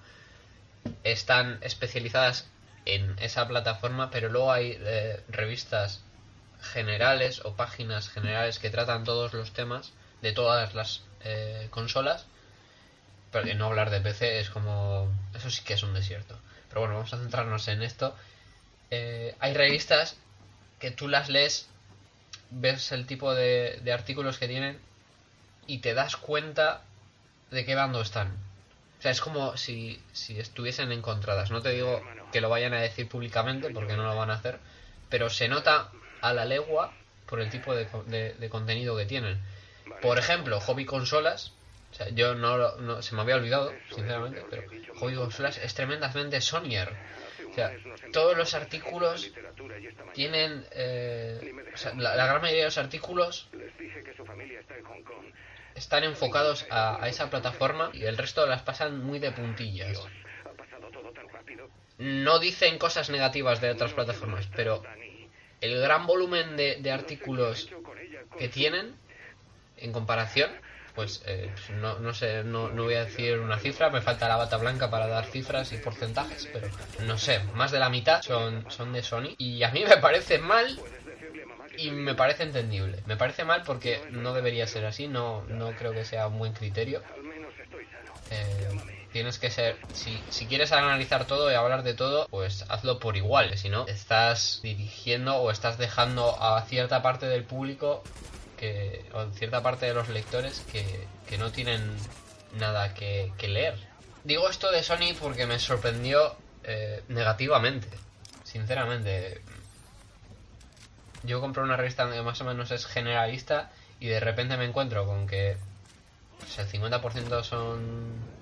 están 1.04 1.60
especializadas 1.62 2.48
en 2.86 3.15
esa 3.19 3.48
plataforma, 3.48 4.10
pero 4.12 4.30
luego 4.30 4.52
hay 4.52 4.78
eh, 4.80 5.24
revistas 5.30 6.02
generales 6.62 7.41
o 7.46 7.56
páginas 7.56 8.10
generales 8.10 8.60
que 8.60 8.69
tratan 8.69 9.04
todos 9.04 9.34
los 9.34 9.52
temas 9.52 9.91
de 10.22 10.32
todas 10.32 10.74
las 10.74 11.02
eh, 11.24 11.67
consolas. 11.69 12.26
Pero 13.32 13.54
no 13.56 13.65
hablar 13.65 13.89
de 13.89 14.02
PC 14.02 14.39
es 14.39 14.50
como... 14.50 15.12
Eso 15.34 15.50
sí 15.50 15.63
que 15.63 15.74
es 15.74 15.84
un 15.84 15.93
desierto. 15.93 16.38
Pero 16.69 16.82
bueno, 16.82 16.96
vamos 16.96 17.13
a 17.13 17.17
centrarnos 17.17 17.67
en 17.67 17.82
esto. 17.82 18.15
Eh, 18.91 19.36
hay 19.39 19.54
revistas 19.54 20.17
que 20.80 20.91
tú 20.91 21.08
las 21.08 21.30
lees, 21.30 21.67
ves 22.52 22.91
el 22.91 23.08
tipo 23.08 23.34
de, 23.34 23.80
de 23.84 23.91
artículos 23.91 24.38
que 24.38 24.48
tienen 24.48 24.80
y 25.65 25.80
te 25.80 25.93
das 25.93 26.15
cuenta 26.15 26.82
de 27.50 27.65
qué 27.65 27.74
bando 27.74 28.02
están. 28.02 28.38
O 29.00 29.02
sea, 29.02 29.12
es 29.12 29.22
como 29.22 29.58
si, 29.58 30.02
si 30.13 30.39
estuviesen 30.39 30.91
encontradas. 30.91 31.50
No 31.50 31.62
te 31.62 31.69
digo 31.69 32.02
que 32.34 32.41
lo 32.41 32.50
vayan 32.50 32.74
a 32.74 32.82
decir 32.82 33.08
públicamente 33.08 33.69
porque 33.69 33.96
no 33.96 34.04
lo 34.04 34.15
van 34.15 34.32
a 34.32 34.34
hacer, 34.34 34.58
pero 35.08 35.30
se 35.30 35.48
nota 35.48 35.91
a 36.19 36.34
la 36.34 36.46
legua 36.46 36.91
por 37.28 37.39
el 37.39 37.50
tipo 37.50 37.76
de, 37.76 37.86
de, 38.34 38.50
contenido 38.50 38.98
que 38.98 39.06
tienen. 39.06 39.39
Por 40.02 40.17
ejemplo, 40.17 40.60
hobby 40.60 40.84
consolas. 40.84 41.54
O 41.91 41.96
sea, 41.96 42.10
yo 42.10 42.34
no, 42.34 42.76
no, 42.78 43.04
se 43.04 43.13
me 43.13 43.22
había 43.22 43.36
olvidado, 43.36 43.72
sinceramente, 43.93 44.43
pero 44.50 44.63
hobby 45.00 45.13
consolas 45.13 45.60
es 45.60 45.76
tremendamente 45.76 46.41
Sonyer. 46.41 46.91
O 47.52 47.54
sea, 47.54 47.72
todos 48.12 48.36
los 48.36 48.56
artículos 48.56 49.32
tienen. 50.15 50.65
Eh, 50.72 51.54
o 51.72 51.78
sea, 51.78 51.93
la, 51.93 52.15
la, 52.15 52.26
gran 52.26 52.41
mayoría 52.41 52.63
de 52.63 52.67
los 52.67 52.80
artículos 52.80 53.48
están 55.76 56.04
enfocados 56.04 56.65
a, 56.72 57.04
a, 57.04 57.10
esa 57.10 57.30
plataforma 57.30 57.91
y 57.93 58.06
el 58.06 58.17
resto 58.17 58.48
las 58.48 58.63
pasan 58.63 59.04
muy 59.04 59.19
de 59.19 59.32
puntillas. 59.32 60.00
No 61.97 62.39
dicen 62.39 62.77
cosas 62.77 63.10
negativas 63.10 63.62
de 63.62 63.71
otras 63.71 63.93
plataformas, 63.93 64.47
pero 64.56 64.84
el 65.62 65.79
gran 65.79 66.06
volumen 66.06 66.58
de, 66.58 66.91
artículos 66.91 67.69
que 68.38 68.49
tienen 68.49 68.95
en 69.77 69.91
comparación, 69.91 70.51
pues 70.95 71.23
eh, 71.25 71.49
no, 71.82 71.99
no 71.99 72.13
sé, 72.13 72.43
no, 72.43 72.69
no, 72.69 72.84
voy 72.84 72.95
a 72.95 73.06
decir 73.06 73.39
una 73.39 73.60
cifra, 73.60 73.89
me 73.89 74.01
falta 74.01 74.27
la 74.27 74.36
bata 74.36 74.58
blanca 74.58 74.89
para 74.89 75.08
dar 75.08 75.25
cifras 75.25 75.71
y 75.71 75.77
porcentajes, 75.77 76.49
pero 76.51 76.67
no 77.06 77.17
sé, 77.17 77.39
más 77.56 77.71
de 77.71 77.79
la 77.79 77.89
mitad 77.89 78.21
son, 78.21 78.69
son 78.69 78.93
de 78.93 79.03
Sony 79.03 79.36
y 79.38 79.63
a 79.63 79.71
mí 79.71 79.84
me 79.88 79.97
parece 79.97 80.38
mal 80.39 80.79
y 81.77 81.91
me 81.91 82.15
parece 82.15 82.43
entendible. 82.43 82.99
Me 83.06 83.17
parece 83.17 83.45
mal 83.45 83.63
porque 83.65 83.99
no 84.12 84.34
debería 84.34 84.67
ser 84.67 84.86
así, 84.86 85.08
no, 85.08 85.43
no 85.47 85.71
creo 85.75 85.91
que 85.93 86.06
sea 86.06 86.27
un 86.27 86.39
buen 86.39 86.53
criterio. 86.53 87.01
Eh, 88.31 88.93
tienes 89.12 89.38
que 89.38 89.51
ser, 89.51 89.77
si, 89.93 90.21
si 90.29 90.47
quieres 90.47 90.71
analizar 90.71 91.25
todo 91.25 91.49
y 91.51 91.53
hablar 91.53 91.83
de 91.83 91.93
todo, 91.93 92.27
pues 92.29 92.65
hazlo 92.67 92.99
por 92.99 93.15
igual, 93.15 93.57
si 93.57 93.69
no, 93.69 93.86
estás 93.88 94.59
dirigiendo 94.63 95.38
o 95.38 95.51
estás 95.51 95.77
dejando 95.77 96.41
a 96.41 96.62
cierta 96.63 97.01
parte 97.01 97.27
del 97.27 97.43
público 97.43 98.03
que, 98.57 99.05
o 99.13 99.29
cierta 99.31 99.62
parte 99.62 99.86
de 99.86 99.93
los 99.93 100.09
lectores 100.09 100.62
que, 100.71 101.07
que 101.27 101.38
no 101.38 101.51
tienen 101.51 101.95
nada 102.57 102.93
que, 102.93 103.31
leer. 103.47 103.75
Digo 104.23 104.49
esto 104.49 104.71
de 104.71 104.83
Sony 104.83 105.15
porque 105.19 105.45
me 105.45 105.59
sorprendió 105.59 106.36
eh, 106.63 107.03
negativamente, 107.07 107.88
sinceramente. 108.43 109.41
Yo 111.23 111.39
compré 111.39 111.63
una 111.63 111.77
revista 111.77 112.09
que 112.09 112.21
más 112.21 112.41
o 112.41 112.45
menos 112.45 112.71
es 112.71 112.86
generalista 112.86 113.71
y 113.99 114.07
de 114.07 114.19
repente 114.19 114.57
me 114.57 114.65
encuentro 114.65 115.05
con 115.05 115.27
que 115.27 115.57
pues, 116.43 116.60
el 116.60 116.82
50% 116.82 117.43
son 117.43 118.34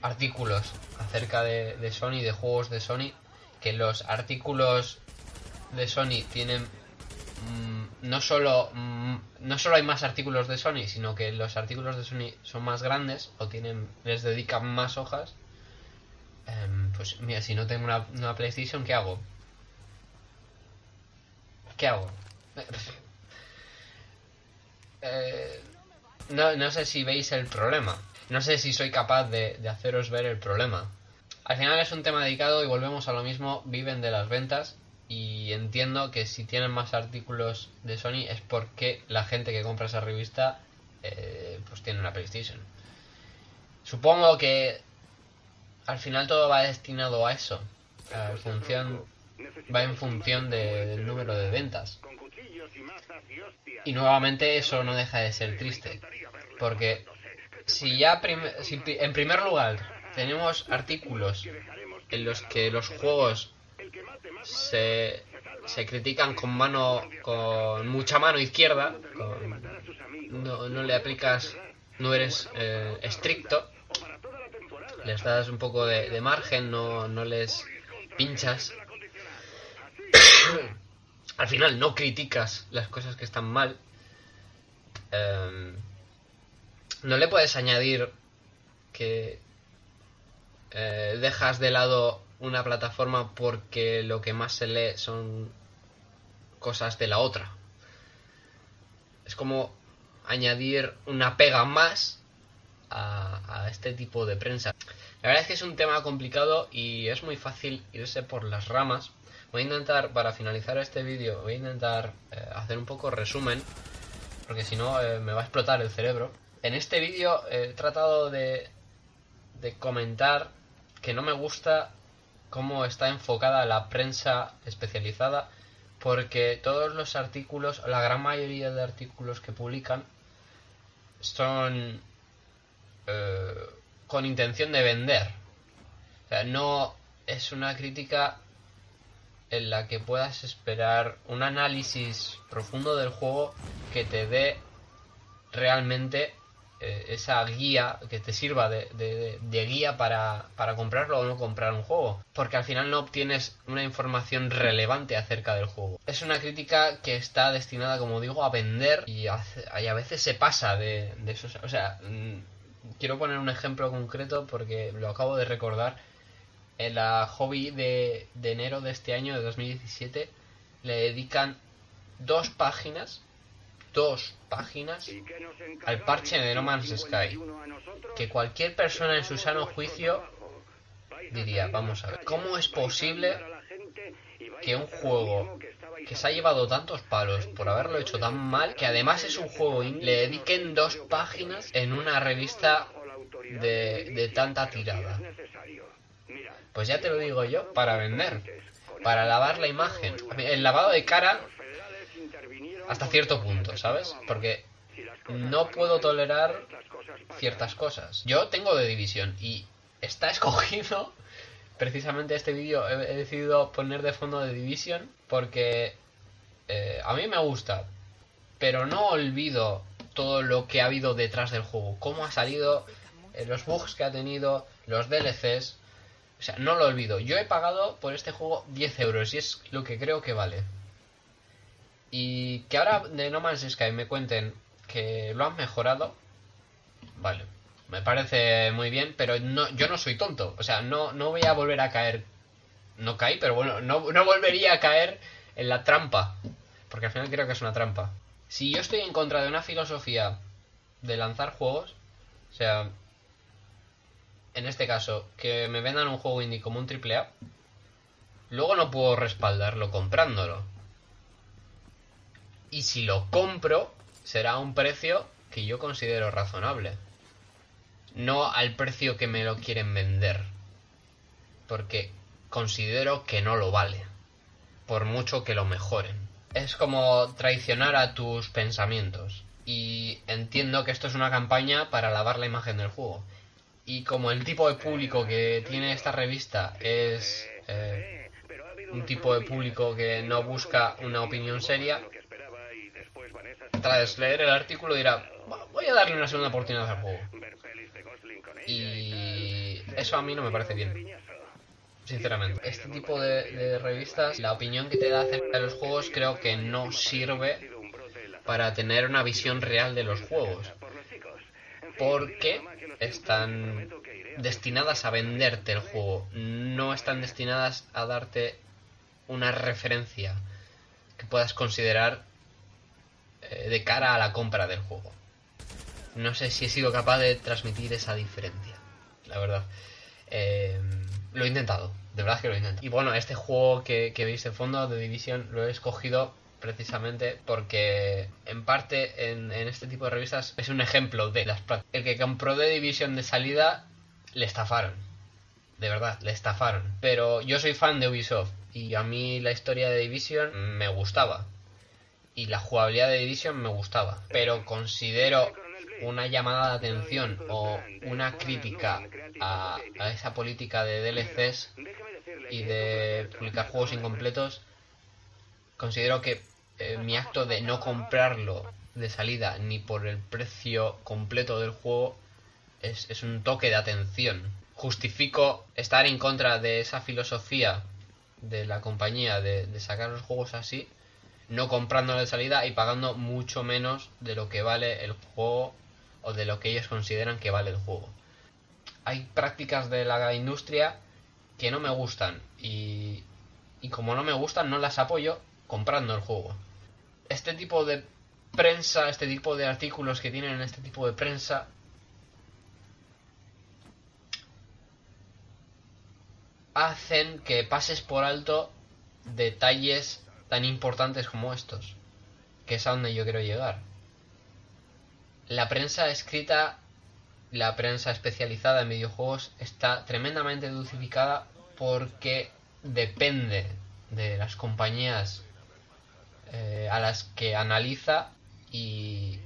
artículos 0.00 0.72
acerca 0.98 1.42
de, 1.42 1.92
Sony, 1.92 2.22
de 2.22 2.32
juegos 2.32 2.70
de 2.70 2.80
Sony, 2.80 3.12
que 3.60 3.72
los 3.72 4.02
artículos 4.02 4.98
de 5.72 5.88
Sony 5.88 6.22
tienen 6.32 6.62
mmm, 6.62 7.86
no 8.02 8.20
solo 8.20 8.70
mmm, 8.72 9.16
no 9.40 9.58
solo 9.58 9.76
hay 9.76 9.82
más 9.82 10.02
artículos 10.02 10.48
de 10.48 10.58
Sony, 10.58 10.86
sino 10.86 11.14
que 11.14 11.32
los 11.32 11.56
artículos 11.56 11.96
de 11.96 12.04
Sony 12.04 12.34
son 12.42 12.62
más 12.62 12.82
grandes 12.82 13.32
o 13.38 13.48
tienen 13.48 13.88
les 14.04 14.22
dedican 14.22 14.66
más 14.66 14.98
hojas. 14.98 15.34
Eh, 16.46 16.68
pues 16.96 17.20
mira, 17.20 17.42
si 17.42 17.54
no 17.54 17.66
tengo 17.66 17.84
una, 17.84 18.06
una 18.14 18.34
PlayStation, 18.34 18.84
¿qué 18.84 18.94
hago? 18.94 19.18
¿Qué 21.76 21.86
hago? 21.86 22.10
eh, 25.02 25.62
no, 26.30 26.56
no 26.56 26.70
sé 26.70 26.84
si 26.84 27.04
veis 27.04 27.32
el 27.32 27.46
problema. 27.46 27.96
No 28.28 28.40
sé 28.40 28.58
si 28.58 28.72
soy 28.72 28.90
capaz 28.90 29.24
de, 29.24 29.56
de, 29.58 29.68
haceros 29.68 30.10
ver 30.10 30.26
el 30.26 30.38
problema. 30.38 30.90
Al 31.44 31.56
final 31.56 31.78
es 31.80 31.92
un 31.92 32.02
tema 32.02 32.24
dedicado 32.24 32.62
y 32.62 32.66
volvemos 32.66 33.08
a 33.08 33.12
lo 33.12 33.22
mismo, 33.22 33.62
viven 33.64 34.02
de 34.02 34.10
las 34.10 34.28
ventas 34.28 34.76
y 35.08 35.52
entiendo 35.52 36.10
que 36.10 36.26
si 36.26 36.44
tienen 36.44 36.70
más 36.70 36.92
artículos 36.92 37.70
de 37.82 37.96
Sony 37.96 38.26
es 38.28 38.42
porque 38.42 39.02
la 39.08 39.24
gente 39.24 39.52
que 39.52 39.62
compra 39.62 39.86
esa 39.86 40.00
revista 40.00 40.60
eh, 41.02 41.60
pues 41.68 41.82
tiene 41.82 42.00
una 42.00 42.12
PlayStation. 42.12 42.58
Supongo 43.84 44.36
que 44.36 44.82
al 45.86 45.98
final 45.98 46.26
todo 46.26 46.48
va 46.48 46.62
destinado 46.62 47.26
a 47.26 47.32
eso. 47.32 47.60
A 48.14 48.36
función, 48.36 49.04
va 49.74 49.82
en 49.82 49.96
función 49.96 50.50
de, 50.50 50.86
del 50.86 51.06
número 51.06 51.34
de 51.34 51.50
ventas. 51.50 51.98
Y 53.84 53.92
nuevamente 53.92 54.56
eso 54.58 54.84
no 54.84 54.94
deja 54.94 55.18
de 55.18 55.32
ser 55.32 55.56
triste. 55.56 56.00
Porque 56.58 57.04
si 57.68 57.98
ya 57.98 58.20
prim 58.20 58.40
si 58.62 58.80
en 58.86 59.12
primer 59.12 59.42
lugar 59.42 59.78
tenemos 60.14 60.68
artículos 60.70 61.46
en 62.10 62.24
los 62.24 62.42
que 62.42 62.70
los 62.70 62.88
juegos 62.88 63.52
se, 64.42 65.22
se 65.66 65.86
critican 65.86 66.34
con 66.34 66.50
mano 66.50 67.08
con 67.22 67.86
mucha 67.88 68.18
mano 68.18 68.38
izquierda 68.38 68.96
no, 70.30 70.68
no, 70.68 70.82
le 70.82 70.94
aplicas 70.94 71.56
no 71.98 72.14
eres 72.14 72.48
eh, 72.54 72.98
estricto 73.02 73.70
les 75.04 75.22
das 75.22 75.48
un 75.48 75.58
poco 75.58 75.86
de, 75.86 76.08
de 76.08 76.20
margen 76.20 76.70
no, 76.70 77.06
no 77.06 77.24
les 77.24 77.66
pinchas 78.16 78.72
al 81.38 81.48
final 81.48 81.78
no 81.78 81.94
criticas 81.94 82.66
las 82.70 82.88
cosas 82.88 83.16
que 83.16 83.24
están 83.24 83.44
mal 83.46 83.76
eh, 85.12 85.72
no 87.02 87.16
le 87.16 87.28
puedes 87.28 87.56
añadir 87.56 88.12
que 88.92 89.40
eh, 90.70 91.16
dejas 91.20 91.58
de 91.58 91.70
lado 91.70 92.22
una 92.40 92.62
plataforma 92.64 93.34
porque 93.34 94.02
lo 94.02 94.20
que 94.20 94.32
más 94.32 94.52
se 94.52 94.66
lee 94.66 94.96
son 94.96 95.50
cosas 96.58 96.98
de 96.98 97.06
la 97.06 97.18
otra. 97.18 97.52
Es 99.24 99.36
como 99.36 99.74
añadir 100.26 100.94
una 101.06 101.36
pega 101.36 101.64
más 101.64 102.20
a, 102.90 103.68
este 103.70 103.92
tipo 103.92 104.26
de 104.26 104.36
prensa. 104.36 104.74
La 105.22 105.28
verdad 105.28 105.42
es 105.42 105.46
que 105.48 105.54
es 105.54 105.62
un 105.62 105.76
tema 105.76 106.02
complicado 106.02 106.68
y 106.70 107.08
es 107.08 107.22
muy 107.22 107.36
fácil 107.36 107.84
irse 107.92 108.22
por 108.22 108.44
las 108.44 108.68
ramas. 108.68 109.10
Voy 109.52 109.62
a 109.62 109.64
intentar, 109.64 110.10
para 110.12 110.32
finalizar 110.32 110.76
este 110.78 111.02
vídeo, 111.02 111.42
voy 111.42 111.54
a 111.54 111.56
intentar 111.56 112.12
eh, 112.32 112.48
hacer 112.54 112.76
un 112.76 112.84
poco 112.84 113.10
resumen, 113.10 113.62
porque 114.46 114.64
si 114.64 114.76
no 114.76 115.00
eh, 115.00 115.20
me 115.20 115.32
va 115.32 115.40
a 115.40 115.44
explotar 115.44 115.80
el 115.80 115.90
cerebro. 115.90 116.30
En 116.62 116.74
este 116.74 117.00
vídeo 117.00 117.42
he 117.50 117.72
tratado 117.72 118.30
de, 118.30 118.68
de 119.60 119.74
comentar 119.74 120.48
que 121.00 121.14
no 121.14 121.22
me 121.22 121.32
gusta 121.32 121.90
cómo 122.50 122.84
está 122.84 123.08
enfocada 123.08 123.64
la 123.64 123.88
prensa 123.88 124.54
especializada 124.66 125.48
porque 125.98 126.60
todos 126.62 126.94
los 126.94 127.16
artículos, 127.16 127.82
la 127.86 128.00
gran 128.00 128.22
mayoría 128.22 128.70
de 128.70 128.82
artículos 128.82 129.40
que 129.40 129.52
publican 129.52 130.04
son 131.20 132.00
eh, 133.06 133.54
con 134.06 134.24
intención 134.24 134.72
de 134.72 134.82
vender. 134.82 135.26
O 136.26 136.28
sea, 136.28 136.44
no 136.44 136.94
es 137.26 137.52
una 137.52 137.76
crítica 137.76 138.38
en 139.50 139.70
la 139.70 139.88
que 139.88 140.00
puedas 140.00 140.44
esperar 140.44 141.16
un 141.26 141.42
análisis 141.42 142.38
profundo 142.50 142.96
del 142.96 143.10
juego 143.10 143.54
que 143.92 144.04
te 144.04 144.26
dé 144.26 144.56
realmente 145.52 146.34
eh, 146.80 147.06
esa 147.08 147.44
guía 147.44 147.98
que 148.08 148.20
te 148.20 148.32
sirva 148.32 148.68
de, 148.68 148.88
de, 149.40 149.66
guía 149.66 149.96
para, 149.96 150.46
para, 150.54 150.76
comprarlo 150.76 151.18
o 151.18 151.24
no 151.24 151.36
comprar 151.36 151.72
un 151.72 151.82
juego. 151.82 152.22
Porque 152.32 152.56
al 152.56 152.62
final 152.62 152.88
no 152.90 153.00
obtienes 153.00 153.58
una 153.66 153.82
información 153.82 154.50
relevante 154.50 155.16
acerca 155.16 155.56
del 155.56 155.66
juego. 155.66 155.98
Es 156.06 156.22
una 156.22 156.38
crítica 156.38 157.00
que 157.02 157.16
está 157.16 157.50
destinada, 157.50 157.98
como 157.98 158.20
digo, 158.20 158.44
a 158.44 158.50
vender 158.50 159.02
y 159.06 159.26
a, 159.26 159.42
veces 159.94 160.22
se 160.22 160.34
pasa 160.34 160.76
de, 160.76 161.12
de 161.18 161.32
eso. 161.32 161.48
O 161.64 161.68
sea, 161.68 161.98
mmm, 162.02 162.38
quiero 163.00 163.18
poner 163.18 163.38
un 163.38 163.48
ejemplo 163.48 163.90
concreto 163.90 164.46
porque 164.46 164.92
lo 164.92 165.08
acabo 165.08 165.36
de 165.36 165.44
recordar. 165.44 165.96
En 166.78 166.94
la 166.94 167.26
hobby 167.26 167.70
de, 167.70 168.28
de 168.34 168.52
enero 168.52 168.80
de 168.80 168.92
este 168.92 169.12
año, 169.12 169.34
de 169.34 169.42
2017, 169.42 170.30
le 170.84 170.94
dedican 170.94 171.58
dos 172.18 172.50
páginas, 172.50 173.20
dos 173.92 174.34
páginas 174.48 175.10
al 175.86 176.04
parche 176.04 176.38
de 176.38 176.54
No 176.54 176.62
Man's 176.62 176.94
Sky. 176.96 177.38
Que 178.16 178.28
cualquier 178.28 178.74
persona 178.74 179.16
en 179.16 179.24
su 179.24 179.36
sano 179.36 179.66
juicio 179.66 180.22
diría, 181.32 181.68
vamos 181.68 182.04
a 182.04 182.10
ver, 182.10 182.24
¿cómo 182.24 182.56
es 182.56 182.68
posible 182.68 183.36
que 184.62 184.76
un 184.76 184.86
juego 184.86 185.58
que 186.06 186.16
se 186.16 186.26
ha 186.26 186.30
llevado 186.30 186.66
tantos 186.66 187.02
palos 187.02 187.46
por 187.48 187.68
haberlo 187.68 187.98
hecho 187.98 188.18
tan 188.18 188.36
mal, 188.36 188.74
que 188.74 188.86
además 188.86 189.24
es 189.24 189.36
un 189.36 189.48
juego 189.48 189.82
le 189.82 190.12
dediquen 190.12 190.74
dos 190.74 190.96
páginas 190.96 191.70
en 191.74 191.92
una 191.92 192.20
revista 192.20 192.88
de, 193.60 194.10
de 194.14 194.28
tanta 194.28 194.70
tirada? 194.70 195.20
Pues 196.78 196.86
ya 196.86 197.00
te 197.00 197.08
lo 197.08 197.18
digo 197.18 197.42
yo, 197.42 197.72
para 197.72 197.96
vender, 197.96 198.40
para 199.02 199.26
lavar 199.26 199.58
la 199.58 199.66
imagen. 199.66 200.14
El 200.36 200.62
lavado 200.62 200.90
de 200.90 201.04
cara 201.04 201.40
hasta 202.88 203.08
cierto 203.08 203.42
punto, 203.42 203.76
¿sabes? 203.76 204.14
Porque 204.28 204.64
no 205.28 205.72
puedo 205.72 205.98
tolerar 205.98 206.54
ciertas 207.40 207.74
cosas. 207.74 208.22
Yo 208.26 208.46
tengo 208.46 208.76
de 208.76 208.86
división 208.86 209.34
y 209.40 209.66
está 210.02 210.30
escogido 210.30 211.12
precisamente 211.78 212.36
este 212.36 212.52
vídeo 212.52 212.88
he, 212.88 213.16
decidido 213.16 213.72
poner 213.72 214.02
de 214.02 214.12
fondo 214.12 214.38
de 214.38 214.54
Division 214.54 215.10
porque 215.26 215.96
eh, 216.68 217.00
a 217.04 217.12
mí 217.14 217.26
me 217.26 217.38
gusta, 217.38 217.88
pero 218.60 218.86
no 218.86 219.08
olvido 219.08 219.82
todo 220.14 220.42
lo 220.42 220.68
que 220.68 220.80
ha 220.80 220.86
habido 220.86 221.14
detrás 221.14 221.50
del 221.50 221.62
juego, 221.62 221.96
cómo 221.98 222.24
ha 222.24 222.30
salido, 222.30 222.86
eh, 223.34 223.46
los 223.46 223.64
bugs 223.64 223.96
que 223.96 224.04
ha 224.04 224.12
tenido, 224.12 224.64
los 224.86 225.08
DLCs, 225.08 225.76
o 226.38 226.42
sea, 226.42 226.56
no 226.58 226.76
lo 226.76 226.86
olvido. 226.86 227.18
Yo 227.18 227.36
he 227.36 227.44
pagado 227.44 227.96
por 227.96 228.14
este 228.14 228.32
juego 228.32 228.64
10 228.68 229.00
euros 229.00 229.34
y 229.34 229.38
es 229.38 229.62
lo 229.70 229.84
que 229.84 229.98
creo 229.98 230.22
que 230.22 230.32
vale. 230.32 230.62
Y 232.10 232.60
que 232.70 232.78
ahora 232.78 233.00
de 233.00 233.30
No 233.30 233.40
Man's 233.40 233.66
Sky 233.68 233.92
me 233.92 234.06
cuenten 234.06 234.54
que 234.86 235.34
lo 235.34 235.44
han 235.44 235.56
mejorado, 235.56 236.14
vale, 237.16 237.44
me 237.88 238.02
parece 238.02 238.70
muy 238.72 238.90
bien, 238.90 239.14
pero 239.16 239.38
no, 239.40 239.68
yo 239.70 239.88
no 239.88 239.98
soy 239.98 240.16
tonto. 240.16 240.54
O 240.58 240.62
sea, 240.62 240.82
no, 240.82 241.12
no 241.12 241.30
voy 241.30 241.44
a 241.44 241.52
volver 241.52 241.80
a 241.80 241.90
caer. 241.90 242.24
No 242.96 243.16
caí, 243.16 243.38
pero 243.38 243.54
bueno, 243.54 243.80
no, 243.80 244.12
no 244.12 244.24
volvería 244.24 244.74
a 244.74 244.80
caer 244.80 245.20
en 245.56 245.68
la 245.68 245.84
trampa. 245.84 246.36
Porque 246.88 247.06
al 247.06 247.12
final 247.12 247.30
creo 247.30 247.46
que 247.46 247.52
es 247.52 247.60
una 247.62 247.72
trampa. 247.72 248.10
Si 248.48 248.72
yo 248.72 248.80
estoy 248.80 249.00
en 249.00 249.12
contra 249.12 249.42
de 249.42 249.48
una 249.48 249.62
filosofía 249.62 250.38
de 251.02 251.16
lanzar 251.16 251.52
juegos, 251.52 251.94
o 252.50 252.54
sea, 252.54 252.90
en 254.58 254.66
este 254.66 254.86
caso, 254.86 255.26
que 255.36 255.68
me 255.68 255.80
vendan 255.80 256.08
un 256.08 256.18
juego 256.18 256.42
indie 256.42 256.60
como 256.60 256.78
un 256.78 256.88
AAA, 256.88 257.28
luego 258.50 258.76
no 258.76 258.90
puedo 258.90 259.16
respaldarlo 259.16 259.90
comprándolo. 259.90 260.62
Y 262.70 262.82
si 262.82 263.02
lo 263.02 263.30
compro, 263.30 263.94
será 264.24 264.58
un 264.58 264.74
precio 264.74 265.26
que 265.50 265.64
yo 265.64 265.78
considero 265.78 266.30
razonable 266.30 266.98
no 268.18 268.50
al 268.50 268.74
precio 268.74 269.16
que 269.16 269.28
me 269.28 269.44
lo 269.44 269.56
quieren 269.56 269.94
vender. 269.94 270.44
Porque 271.66 272.10
considero 272.50 273.24
que 273.24 273.42
no 273.42 273.56
lo 273.56 273.70
vale. 273.70 274.04
Por 274.86 275.04
mucho 275.04 275.44
que 275.44 275.54
lo 275.54 275.64
mejoren. 275.64 276.16
Es 276.52 276.76
como 276.76 277.28
traicionar 277.36 277.94
a 277.94 278.14
tus 278.14 278.48
pensamientos. 278.48 279.44
Y 279.64 280.20
entiendo 280.26 280.84
que 280.84 280.90
esto 280.90 281.06
es 281.06 281.14
una 281.14 281.30
campaña 281.30 281.90
para 281.90 282.10
lavar 282.10 282.38
la 282.38 282.46
imagen 282.46 282.78
del 282.78 282.88
juego. 282.88 283.22
Y 283.88 284.04
como 284.04 284.30
el 284.30 284.44
tipo 284.44 284.68
de 284.68 284.74
público 284.74 285.26
que 285.26 285.64
tiene 285.66 285.94
esta 285.94 286.12
revista 286.12 286.76
es 286.78 287.48
eh, 287.68 288.30
un 288.92 289.06
tipo 289.06 289.32
de 289.32 289.46
público 289.46 289.96
que 289.96 290.22
no 290.22 290.42
busca 290.42 290.94
una 291.00 291.22
opinión 291.22 291.62
seria, 291.62 292.02
tras 293.80 294.18
leer 294.18 294.42
el 294.42 294.50
artículo 294.50 294.94
dirá, 294.94 295.26
voy 295.72 295.86
a 295.86 295.94
darle 295.94 296.16
una 296.16 296.28
segunda 296.28 296.50
oportunidad 296.50 296.86
al 296.86 297.00
juego. 297.00 297.18
Y 298.66 299.80
eso 299.96 300.18
a 300.18 300.22
mí 300.22 300.34
no 300.34 300.42
me 300.42 300.50
parece 300.50 300.74
bien. 300.74 301.08
Sinceramente, 302.04 302.60
este 302.68 302.90
tipo 302.90 303.18
de, 303.18 303.78
revistas, 303.78 304.38
la 304.38 304.52
opinión 304.52 304.90
que 304.90 304.98
te 304.98 305.08
da 305.08 305.22
acerca 305.22 305.56
de 305.56 305.60
los 305.60 305.72
juegos 305.72 306.10
creo 306.12 306.38
que 306.38 306.58
no 306.58 306.92
sirve 306.92 307.70
para 308.44 308.74
tener 308.74 309.06
una 309.06 309.22
visión 309.22 309.62
real 309.62 309.94
de 309.94 310.04
los 310.04 310.20
juegos. 310.20 310.70
Porque 311.96 312.60
están 313.00 313.88
destinadas 314.38 315.04
a 315.04 315.10
venderte 315.10 315.72
el 315.72 315.80
juego, 315.80 316.28
no 316.32 316.94
están 316.94 317.20
destinadas 317.20 317.84
a 317.92 318.06
darte 318.06 318.58
una 319.26 319.52
referencia 319.52 320.36
que 321.16 321.26
puedas 321.26 321.54
considerar 321.54 322.22
eh, 323.42 323.68
de 323.68 323.84
cara 323.84 324.14
a 324.14 324.18
la 324.18 324.32
compra 324.32 324.66
del 324.66 324.80
juego 324.80 325.12
no 326.18 326.34
sé 326.34 326.50
si 326.50 326.64
he 326.64 326.68
sido 326.68 326.92
capaz 326.92 327.18
de 327.18 327.36
transmitir 327.36 327.92
esa 327.92 328.14
diferencia, 328.14 328.74
la 329.26 329.38
verdad. 329.38 329.64
Eh, 330.30 330.80
lo 331.32 331.44
he 331.44 331.48
intentado, 331.48 331.92
de 332.14 332.24
verdad 332.24 332.40
que 332.40 332.48
lo 332.48 332.54
he 332.54 332.58
intentado. 332.58 332.84
Y 332.84 332.88
bueno, 332.88 333.14
este 333.14 333.34
juego 333.34 333.84
que, 333.84 334.12
veis 334.16 334.42
de 334.42 334.50
fondo 334.50 334.88
de 334.88 334.98
Division 334.98 335.48
lo 335.52 335.66
he 335.66 335.70
escogido 335.70 336.34
precisamente 336.60 337.38
porque 337.46 338.28
en 338.46 338.64
parte 338.64 339.30
en, 339.30 339.50
este 339.52 339.86
tipo 339.86 340.04
de 340.04 340.10
revistas 340.10 340.54
es 340.56 340.68
un 340.68 340.80
ejemplo 340.80 341.30
de 341.30 341.46
las 341.46 341.60
prácticas. 341.60 341.94
El 341.94 342.04
que 342.04 342.18
compró 342.18 342.56
de 342.56 342.68
Division 342.70 343.16
de 343.16 343.22
salida 343.22 343.86
le 344.34 344.44
estafaron. 344.46 344.94
De 345.78 345.88
verdad, 345.88 346.18
le 346.22 346.32
estafaron. 346.32 346.82
Pero 347.00 347.40
yo 347.40 347.60
soy 347.60 347.74
fan 347.74 348.00
de 348.00 348.08
Ubisoft 348.08 348.50
y 348.72 348.94
a 348.94 349.02
mí 349.02 349.40
la 349.40 349.52
historia 349.52 349.88
de 349.88 349.98
Division 349.98 350.78
me 350.78 350.88
gustaba. 350.88 351.46
Y 352.34 352.46
la 352.46 352.58
jugabilidad 352.58 353.08
de 353.08 353.18
Division 353.18 353.56
me 353.56 353.68
gustaba. 353.68 354.22
Pero 354.28 354.64
considero 354.64 355.52
una 356.02 356.26
llamada 356.26 356.70
de 356.70 356.88
atención 356.88 357.38
o 357.48 357.80
una 358.02 358.36
crítica 358.38 359.02
a, 359.40 359.80
esa 360.12 360.34
política 360.34 360.84
de 360.84 361.00
DLCs 361.00 361.72
y 362.50 362.62
de 362.62 363.28
publicar 363.36 363.68
juegos 363.68 363.92
incompletos, 363.92 364.62
considero 365.78 366.20
que 366.20 366.42
eh, 366.78 366.98
mi 366.98 367.16
acto 367.16 367.46
de 367.46 367.62
no 367.62 367.80
comprarlo 367.80 368.70
de 368.94 369.08
salida 369.08 369.56
ni 369.58 369.78
por 369.78 370.06
el 370.06 370.18
precio 370.18 370.98
completo 371.04 371.60
del 371.60 371.70
juego 371.70 372.16
es, 372.82 373.22
un 373.22 373.42
toque 373.42 373.68
de 373.68 373.76
atención. 373.76 374.50
Justifico 374.74 375.64
estar 375.74 376.04
en 376.06 376.18
contra 376.18 376.58
de 376.58 376.80
esa 376.80 377.00
filosofía 377.00 377.82
de 378.42 378.66
la 378.66 378.80
compañía 378.80 379.40
de, 379.40 379.66
de 379.66 379.80
sacar 379.80 380.10
los 380.10 380.22
juegos 380.22 380.54
así, 380.54 380.88
no 381.48 381.68
comprándolo 381.68 382.20
de 382.20 382.26
salida 382.26 382.66
y 382.66 382.72
pagando 382.72 383.14
mucho 383.14 383.62
menos 383.62 384.10
de 384.20 384.34
lo 384.34 384.48
que 384.48 384.62
vale 384.62 385.04
el 385.04 385.12
juego 385.34 385.74
o 386.22 386.32
de 386.32 386.44
lo 386.44 386.60
que 386.60 386.70
ellos 386.70 386.88
consideran 386.88 387.38
que 387.38 387.50
vale 387.50 387.70
el 387.70 387.76
juego. 387.76 388.08
Hay 389.04 389.28
prácticas 389.32 389.90
de 389.90 390.04
la 390.04 390.34
industria 390.34 390.96
que 391.56 391.70
no 391.70 391.80
me 391.80 391.90
gustan 391.90 392.40
y, 392.60 393.22
y 393.80 393.88
como 393.90 394.14
no 394.14 394.24
me 394.24 394.32
gustan 394.32 394.70
no 394.70 394.78
las 394.78 394.98
apoyo 394.98 395.40
comprando 395.68 396.16
el 396.16 396.20
juego. 396.20 396.56
Este 397.28 397.54
tipo 397.54 397.84
de 397.84 398.04
prensa, 398.50 399.08
este 399.08 399.28
tipo 399.28 399.56
de 399.56 399.66
artículos 399.66 400.20
que 400.20 400.32
tienen 400.32 400.60
este 400.60 400.80
tipo 400.80 401.06
de 401.06 401.12
prensa 401.12 401.68
hacen 406.74 407.38
que 407.40 407.62
pases 407.62 408.00
por 408.00 408.24
alto 408.24 408.72
detalles 409.36 410.24
tan 410.48 410.64
importantes 410.64 411.28
como 411.28 411.52
estos, 411.52 411.94
que 412.66 412.74
es 412.74 412.86
a 412.88 412.90
donde 412.90 413.14
yo 413.14 413.22
quiero 413.22 413.40
llegar 413.40 413.78
la 415.48 415.68
prensa 415.68 416.08
escrita, 416.10 416.78
la 417.50 417.74
prensa 417.74 418.10
especializada 418.10 418.82
en 418.82 418.90
videojuegos 418.90 419.52
está 419.58 420.04
tremendamente 420.04 420.68
dulcificada 420.68 421.46
porque 421.78 422.50
depende 422.82 423.66
de 424.10 424.36
las 424.36 424.56
compañías 424.56 425.42
eh, 426.52 426.88
a 426.90 427.00
las 427.00 427.24
que 427.34 427.56
analiza 427.56 428.30
y 428.70 429.38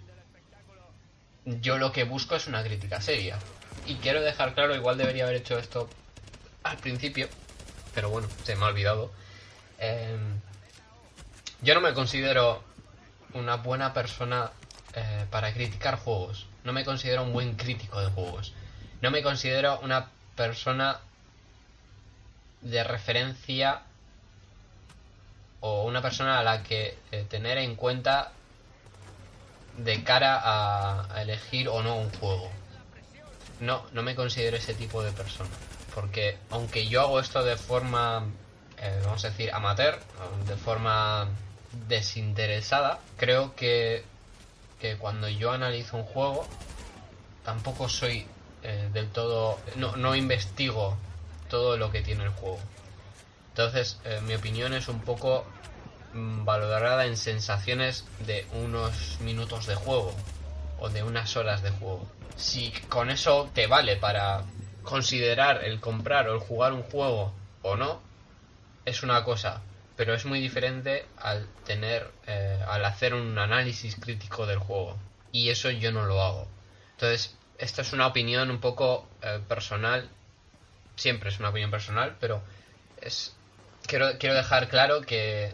yo 1.45 1.79
lo 1.79 1.93
que 1.93 2.05
busco 2.05 2.37
es 2.37 2.47
una 2.47 2.63
crítica 2.63 3.01
seria. 3.01 3.39
Y 3.87 3.97
quiero 3.97 4.23
dejar 4.23 4.55
claro, 4.55 4.75
igual 4.75 4.99
debería 4.99 5.25
haber 5.25 5.37
hecho 5.37 5.59
esto 5.59 5.89
al 6.63 6.77
principio, 6.79 7.29
pero 7.95 8.11
bueno, 8.11 8.29
se 8.45 8.55
me 8.55 8.65
ha 8.65 8.69
olvidado. 8.69 9.13
Em, 9.79 10.41
yo 11.63 11.75
no 11.75 11.81
me 11.81 11.95
considero 11.95 12.63
una 13.35 13.57
buena 13.57 13.93
persona 13.93 14.53
eh, 14.95 15.27
para 15.31 15.53
criticar 15.53 15.99
juegos. 15.99 16.47
No 16.65 16.73
me 16.73 16.85
considero 16.85 17.25
un 17.25 17.33
buen 17.33 17.57
crítico 17.57 18.01
de 18.01 18.11
juegos. 18.11 18.53
No 19.01 19.11
me 19.11 19.23
considero 19.23 19.81
una 19.81 20.11
persona 20.37 21.01
de 22.61 22.85
referencia 22.85 23.83
o 25.63 25.85
una 25.85 26.03
persona 26.03 26.39
a 26.39 26.43
la 26.43 26.63
que 26.63 26.99
eh, 27.11 27.25
tener 27.29 27.57
en 27.57 27.75
cuenta 27.75 28.33
de 29.79 30.05
cara 30.05 30.41
a, 30.45 31.23
elegir 31.23 31.69
o 31.69 31.83
no 31.83 31.97
un 31.97 32.11
juego. 32.13 32.51
No, 33.61 33.85
no 33.93 34.03
me 34.03 34.15
considero 34.15 34.57
ese 34.57 34.75
tipo 34.75 35.03
de 35.03 35.13
persona. 35.13 35.51
Porque 35.95 36.37
aunque 36.51 36.87
yo 36.89 37.01
hago 37.01 37.21
esto 37.21 37.43
de 37.43 37.57
forma 37.57 38.27
eh, 38.83 39.01
vamos 39.05 39.25
a 39.25 39.31
decir, 39.31 39.53
amateur, 39.53 39.97
de 40.45 40.57
forma 40.57 41.29
desinteresada, 41.87 42.99
creo 43.17 43.55
que, 43.55 44.03
que 44.81 44.97
cuando 44.97 45.29
yo 45.29 45.53
analizo 45.53 45.99
un 45.99 46.03
juego, 46.03 46.45
tampoco 47.45 47.89
soy 47.89 48.27
eh, 48.65 48.91
del 48.93 49.09
todo, 49.11 49.61
no, 49.77 49.95
no 49.95 50.17
investigo 50.17 50.97
todo 51.49 51.77
lo 51.77 51.93
que 51.93 52.03
tiene 52.03 52.25
el 52.25 52.31
juego. 52.31 52.59
Entonces, 53.53 54.01
eh, 54.05 54.21
mi 54.27 54.35
opinión 54.35 54.73
es 54.73 54.89
un 54.89 55.01
poco 55.01 55.45
mm, 56.15 56.47
valorada 56.47 57.05
en 57.05 57.19
sensaciones 57.19 58.05
de 58.27 58.47
unos 58.55 59.21
minutos 59.21 59.67
de 59.67 59.75
juego 59.75 60.15
o 60.81 60.89
de 60.89 61.03
unas 61.03 61.37
horas 61.37 61.63
de 61.63 61.71
juego. 61.71 62.07
Si 62.35 62.73
con 62.89 63.11
eso 63.11 63.51
te 63.55 63.67
vale 63.67 63.97
para 63.97 64.43
considerar 64.83 65.65
el 65.65 65.81
comprar 65.81 66.29
o 66.29 66.35
el 66.35 66.41
jugar 66.41 66.73
un 66.73 66.83
juego 66.83 67.35
o 67.61 67.77
no, 67.77 68.01
es 68.87 69.03
una 69.03 69.23
cosa, 69.23 69.61
pero 69.97 70.15
es 70.15 70.25
muy 70.25 70.41
diferente 70.41 71.05
al 71.19 71.47
tener, 71.67 72.11
eh, 72.27 72.59
al 72.67 72.83
hacer 72.87 73.13
un 73.13 73.39
análisis 73.39 73.97
crítico 73.97 74.47
del 74.47 74.59
juego. 74.59 74.97
Y 75.31 75.51
eso 75.51 75.71
yo 75.71 75.93
no 75.93 76.07
lo 76.07 76.23
hago. 76.23 76.49
Entonces, 76.93 77.37
esto 77.59 77.83
es 77.83 77.93
una 77.93 78.07
opinión 78.07 78.51
un 78.51 78.61
poco 78.61 79.07
eh, 79.21 79.41
personal. 79.47 80.09
Siempre 80.97 81.29
es 81.29 81.39
una 81.39 81.51
opinión 81.51 81.71
personal, 81.71 82.17
pero 82.19 82.43
es 83.01 83.37
quiero, 84.19 84.35
dejar 84.35 84.69
claro 84.69 85.03
que, 85.03 85.53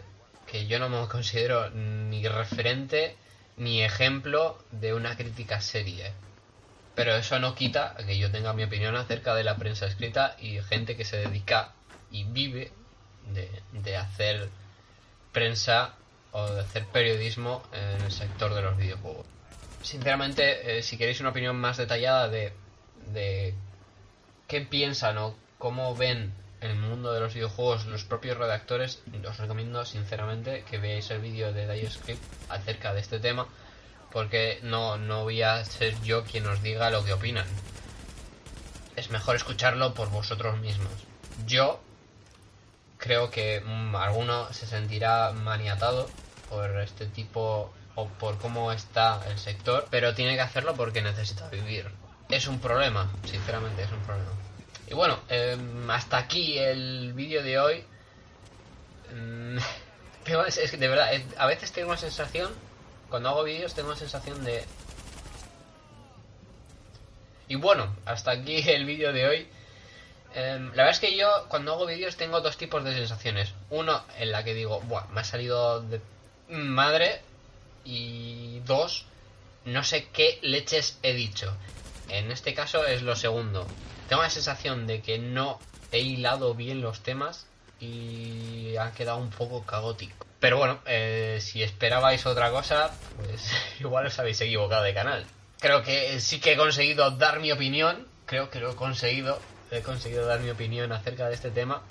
que 0.49 0.67
yo 0.67 0.79
no 0.79 0.87
me 0.89 1.05
considero 1.07 1.69
ni 1.71 2.25
referente 2.27 3.17
ni 3.57 3.83
ejemplo 3.83 4.57
de 4.71 4.93
una 4.93 5.17
crítica 5.17 5.59
seria. 5.59 6.13
Pero 6.95 7.15
eso 7.15 7.39
no 7.39 7.55
quita 7.55 7.95
que 8.05 8.17
yo 8.17 8.31
tenga 8.31 8.53
mi 8.53 8.63
opinión 8.63 8.95
acerca 8.95 9.35
de 9.35 9.43
la 9.43 9.57
prensa 9.57 9.85
escrita 9.87 10.35
y 10.39 10.59
gente 10.61 10.95
que 10.95 11.03
se 11.03 11.17
dedica 11.17 11.73
y 12.11 12.23
vive 12.23 12.71
de, 13.73 13.97
hacer 13.97 14.49
prensa 15.33 15.95
o 16.31 16.47
de 16.47 16.61
hacer 16.61 16.85
periodismo 16.85 17.63
en 17.73 18.01
el 18.01 18.11
sector 18.11 18.53
de 18.53 18.61
los 18.61 18.77
videojuegos. 18.77 19.25
Sinceramente, 19.81 20.77
eh, 20.77 20.83
si 20.83 20.97
queréis 20.97 21.19
una 21.19 21.29
opinión 21.29 21.57
más 21.57 21.77
detallada 21.77 22.29
de, 22.29 22.53
de 23.07 23.53
qué 24.47 24.61
piensan 24.61 25.17
o 25.17 25.35
cómo 25.57 25.95
ven 25.95 26.33
el 26.61 26.75
mundo 26.75 27.13
de 27.13 27.19
los 27.19 27.33
videojuegos 27.33 27.85
los 27.85 28.03
propios 28.03 28.37
redactores, 28.37 29.01
os 29.27 29.37
recomiendo 29.37 29.85
sinceramente 29.85 30.63
que 30.63 30.77
veáis 30.77 31.09
el 31.11 31.21
vídeo 31.21 31.53
de 31.53 31.71
Dioscript 31.71 32.21
acerca 32.49 32.93
de 32.93 33.01
este 33.01 33.19
tema, 33.19 33.47
porque 34.11 34.59
no, 34.63 34.97
no 34.97 35.23
voy 35.23 35.41
a 35.41 35.63
ser 35.63 35.99
yo 36.01 36.23
quien 36.23 36.47
os 36.47 36.61
diga 36.61 36.89
lo 36.89 37.03
que 37.05 37.13
opinan. 37.13 37.47
Es 38.95 39.09
mejor 39.09 39.35
escucharlo 39.35 39.93
por 39.93 40.09
vosotros 40.09 40.59
mismos. 40.59 40.91
Yo 41.45 41.79
creo 42.97 43.29
que 43.29 43.61
mm, 43.61 43.95
alguno 43.95 44.51
se 44.51 44.65
sentirá 44.65 45.31
maniatado 45.31 46.09
por 46.49 46.79
este 46.79 47.05
tipo 47.05 47.71
o 47.95 48.07
por 48.07 48.37
cómo 48.37 48.71
está 48.71 49.21
el 49.29 49.37
sector, 49.37 49.87
pero 49.89 50.13
tiene 50.13 50.35
que 50.35 50.41
hacerlo 50.41 50.75
porque 50.75 51.01
necesita 51.01 51.47
vivir. 51.49 51.89
Es 52.29 52.47
un 52.47 52.59
problema, 52.59 53.11
sinceramente 53.25 53.83
es 53.83 53.91
un 53.91 54.01
problema. 54.01 54.48
Y 54.89 54.95
bueno, 54.95 55.19
em, 55.29 55.89
hasta 55.91 56.17
aquí 56.17 56.57
el 56.57 57.13
vídeo 57.13 57.43
de 57.43 57.59
hoy. 57.59 57.83
Mm, 59.13 59.57
es, 60.47 60.71
que 60.71 60.77
de 60.77 60.87
verdad, 60.87 61.11
a 61.37 61.45
veces 61.45 61.71
tengo 61.71 61.91
la 61.91 61.97
sensación, 61.97 62.51
cuando 63.09 63.29
hago 63.29 63.43
vídeos 63.43 63.73
tengo 63.75 63.89
la 63.89 63.95
sensación 63.95 64.43
de... 64.43 64.65
Y 67.47 67.55
bueno, 67.55 67.95
hasta 68.05 68.31
aquí 68.31 68.57
el 68.69 68.85
vídeo 68.85 69.13
de 69.13 69.27
hoy. 69.27 69.47
Em, 70.33 70.67
la 70.69 70.83
verdad 70.83 70.91
es 70.91 70.99
que 70.99 71.15
yo 71.15 71.27
cuando 71.49 71.73
hago 71.73 71.85
vídeos 71.85 72.15
tengo 72.15 72.41
dos 72.41 72.57
tipos 72.57 72.83
de 72.83 72.93
sensaciones. 72.93 73.53
Uno 73.69 74.03
en 74.17 74.31
la 74.31 74.43
que 74.43 74.53
digo, 74.55 74.79
Buah, 74.81 75.07
me 75.07 75.21
ha 75.21 75.23
salido 75.23 75.81
de 75.81 76.01
madre. 76.49 77.21
Y 77.85 78.59
dos, 78.61 79.05
no 79.65 79.83
sé 79.83 80.09
qué 80.09 80.39
leches 80.41 80.99
he 81.01 81.13
dicho. 81.13 81.55
En 82.09 82.31
este 82.31 82.53
caso 82.53 82.85
es 82.85 83.01
lo 83.01 83.15
segundo. 83.15 83.67
Tengo 84.07 84.21
la 84.21 84.29
sensación 84.29 84.87
de 84.87 85.01
que 85.01 85.19
no 85.19 85.59
he 85.91 85.99
hilado 85.99 86.53
bien 86.55 86.81
los 86.81 87.01
temas 87.01 87.47
y 87.79 88.75
ha 88.77 88.91
quedado 88.91 89.17
un 89.17 89.29
poco 89.29 89.63
caótico. 89.65 90.25
Pero 90.39 90.57
bueno, 90.57 90.79
eh, 90.85 91.39
si 91.41 91.63
esperabais 91.63 92.25
otra 92.25 92.49
cosa, 92.51 92.91
pues 93.17 93.51
igual 93.79 94.07
os 94.07 94.17
habéis 94.19 94.39
equivocado 94.41 94.83
de 94.83 94.93
canal. 94.93 95.25
Creo 95.59 95.83
que 95.83 96.19
sí 96.21 96.39
que 96.39 96.53
he 96.53 96.57
conseguido 96.57 97.11
dar 97.11 97.39
mi 97.39 97.51
opinión, 97.51 98.07
creo 98.25 98.49
que 98.49 98.59
lo 98.59 98.71
he 98.71 98.75
conseguido, 98.75 99.39
he 99.71 99.81
conseguido 99.81 100.25
dar 100.25 100.39
mi 100.39 100.49
opinión 100.49 100.91
acerca 100.91 101.27
de 101.27 101.35
este 101.35 101.51
tema. 101.51 101.83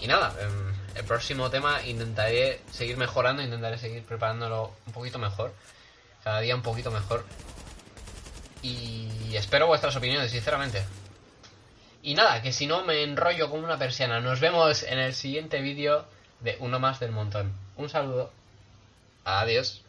Y 0.00 0.08
nada, 0.08 0.34
em, 0.40 0.74
el 0.96 1.04
próximo 1.04 1.48
tema 1.50 1.82
intentaré 1.84 2.60
seguir 2.72 2.96
mejorando, 2.96 3.42
intentaré 3.42 3.78
seguir 3.78 4.02
preparándolo 4.02 4.74
un 4.86 4.92
poquito 4.92 5.20
mejor, 5.20 5.54
cada 6.24 6.40
día 6.40 6.56
un 6.56 6.62
poquito 6.62 6.90
mejor. 6.90 7.24
Y 8.64 9.36
espero 9.36 9.66
vuestras 9.66 9.94
opiniones, 9.94 10.30
sinceramente. 10.30 10.82
Y 12.02 12.14
nada, 12.14 12.40
que 12.40 12.50
si 12.50 12.66
no 12.66 12.82
me 12.82 13.02
enrollo 13.02 13.50
como 13.50 13.62
una 13.62 13.78
persiana. 13.78 14.20
Nos 14.20 14.40
vemos 14.40 14.82
en 14.84 14.98
el 14.98 15.14
siguiente 15.14 15.60
vídeo 15.60 16.06
de 16.40 16.56
Uno 16.60 16.80
más 16.80 16.98
del 16.98 17.12
montón. 17.12 17.52
Un 17.76 17.90
saludo. 17.90 18.32
Adiós. 19.24 19.83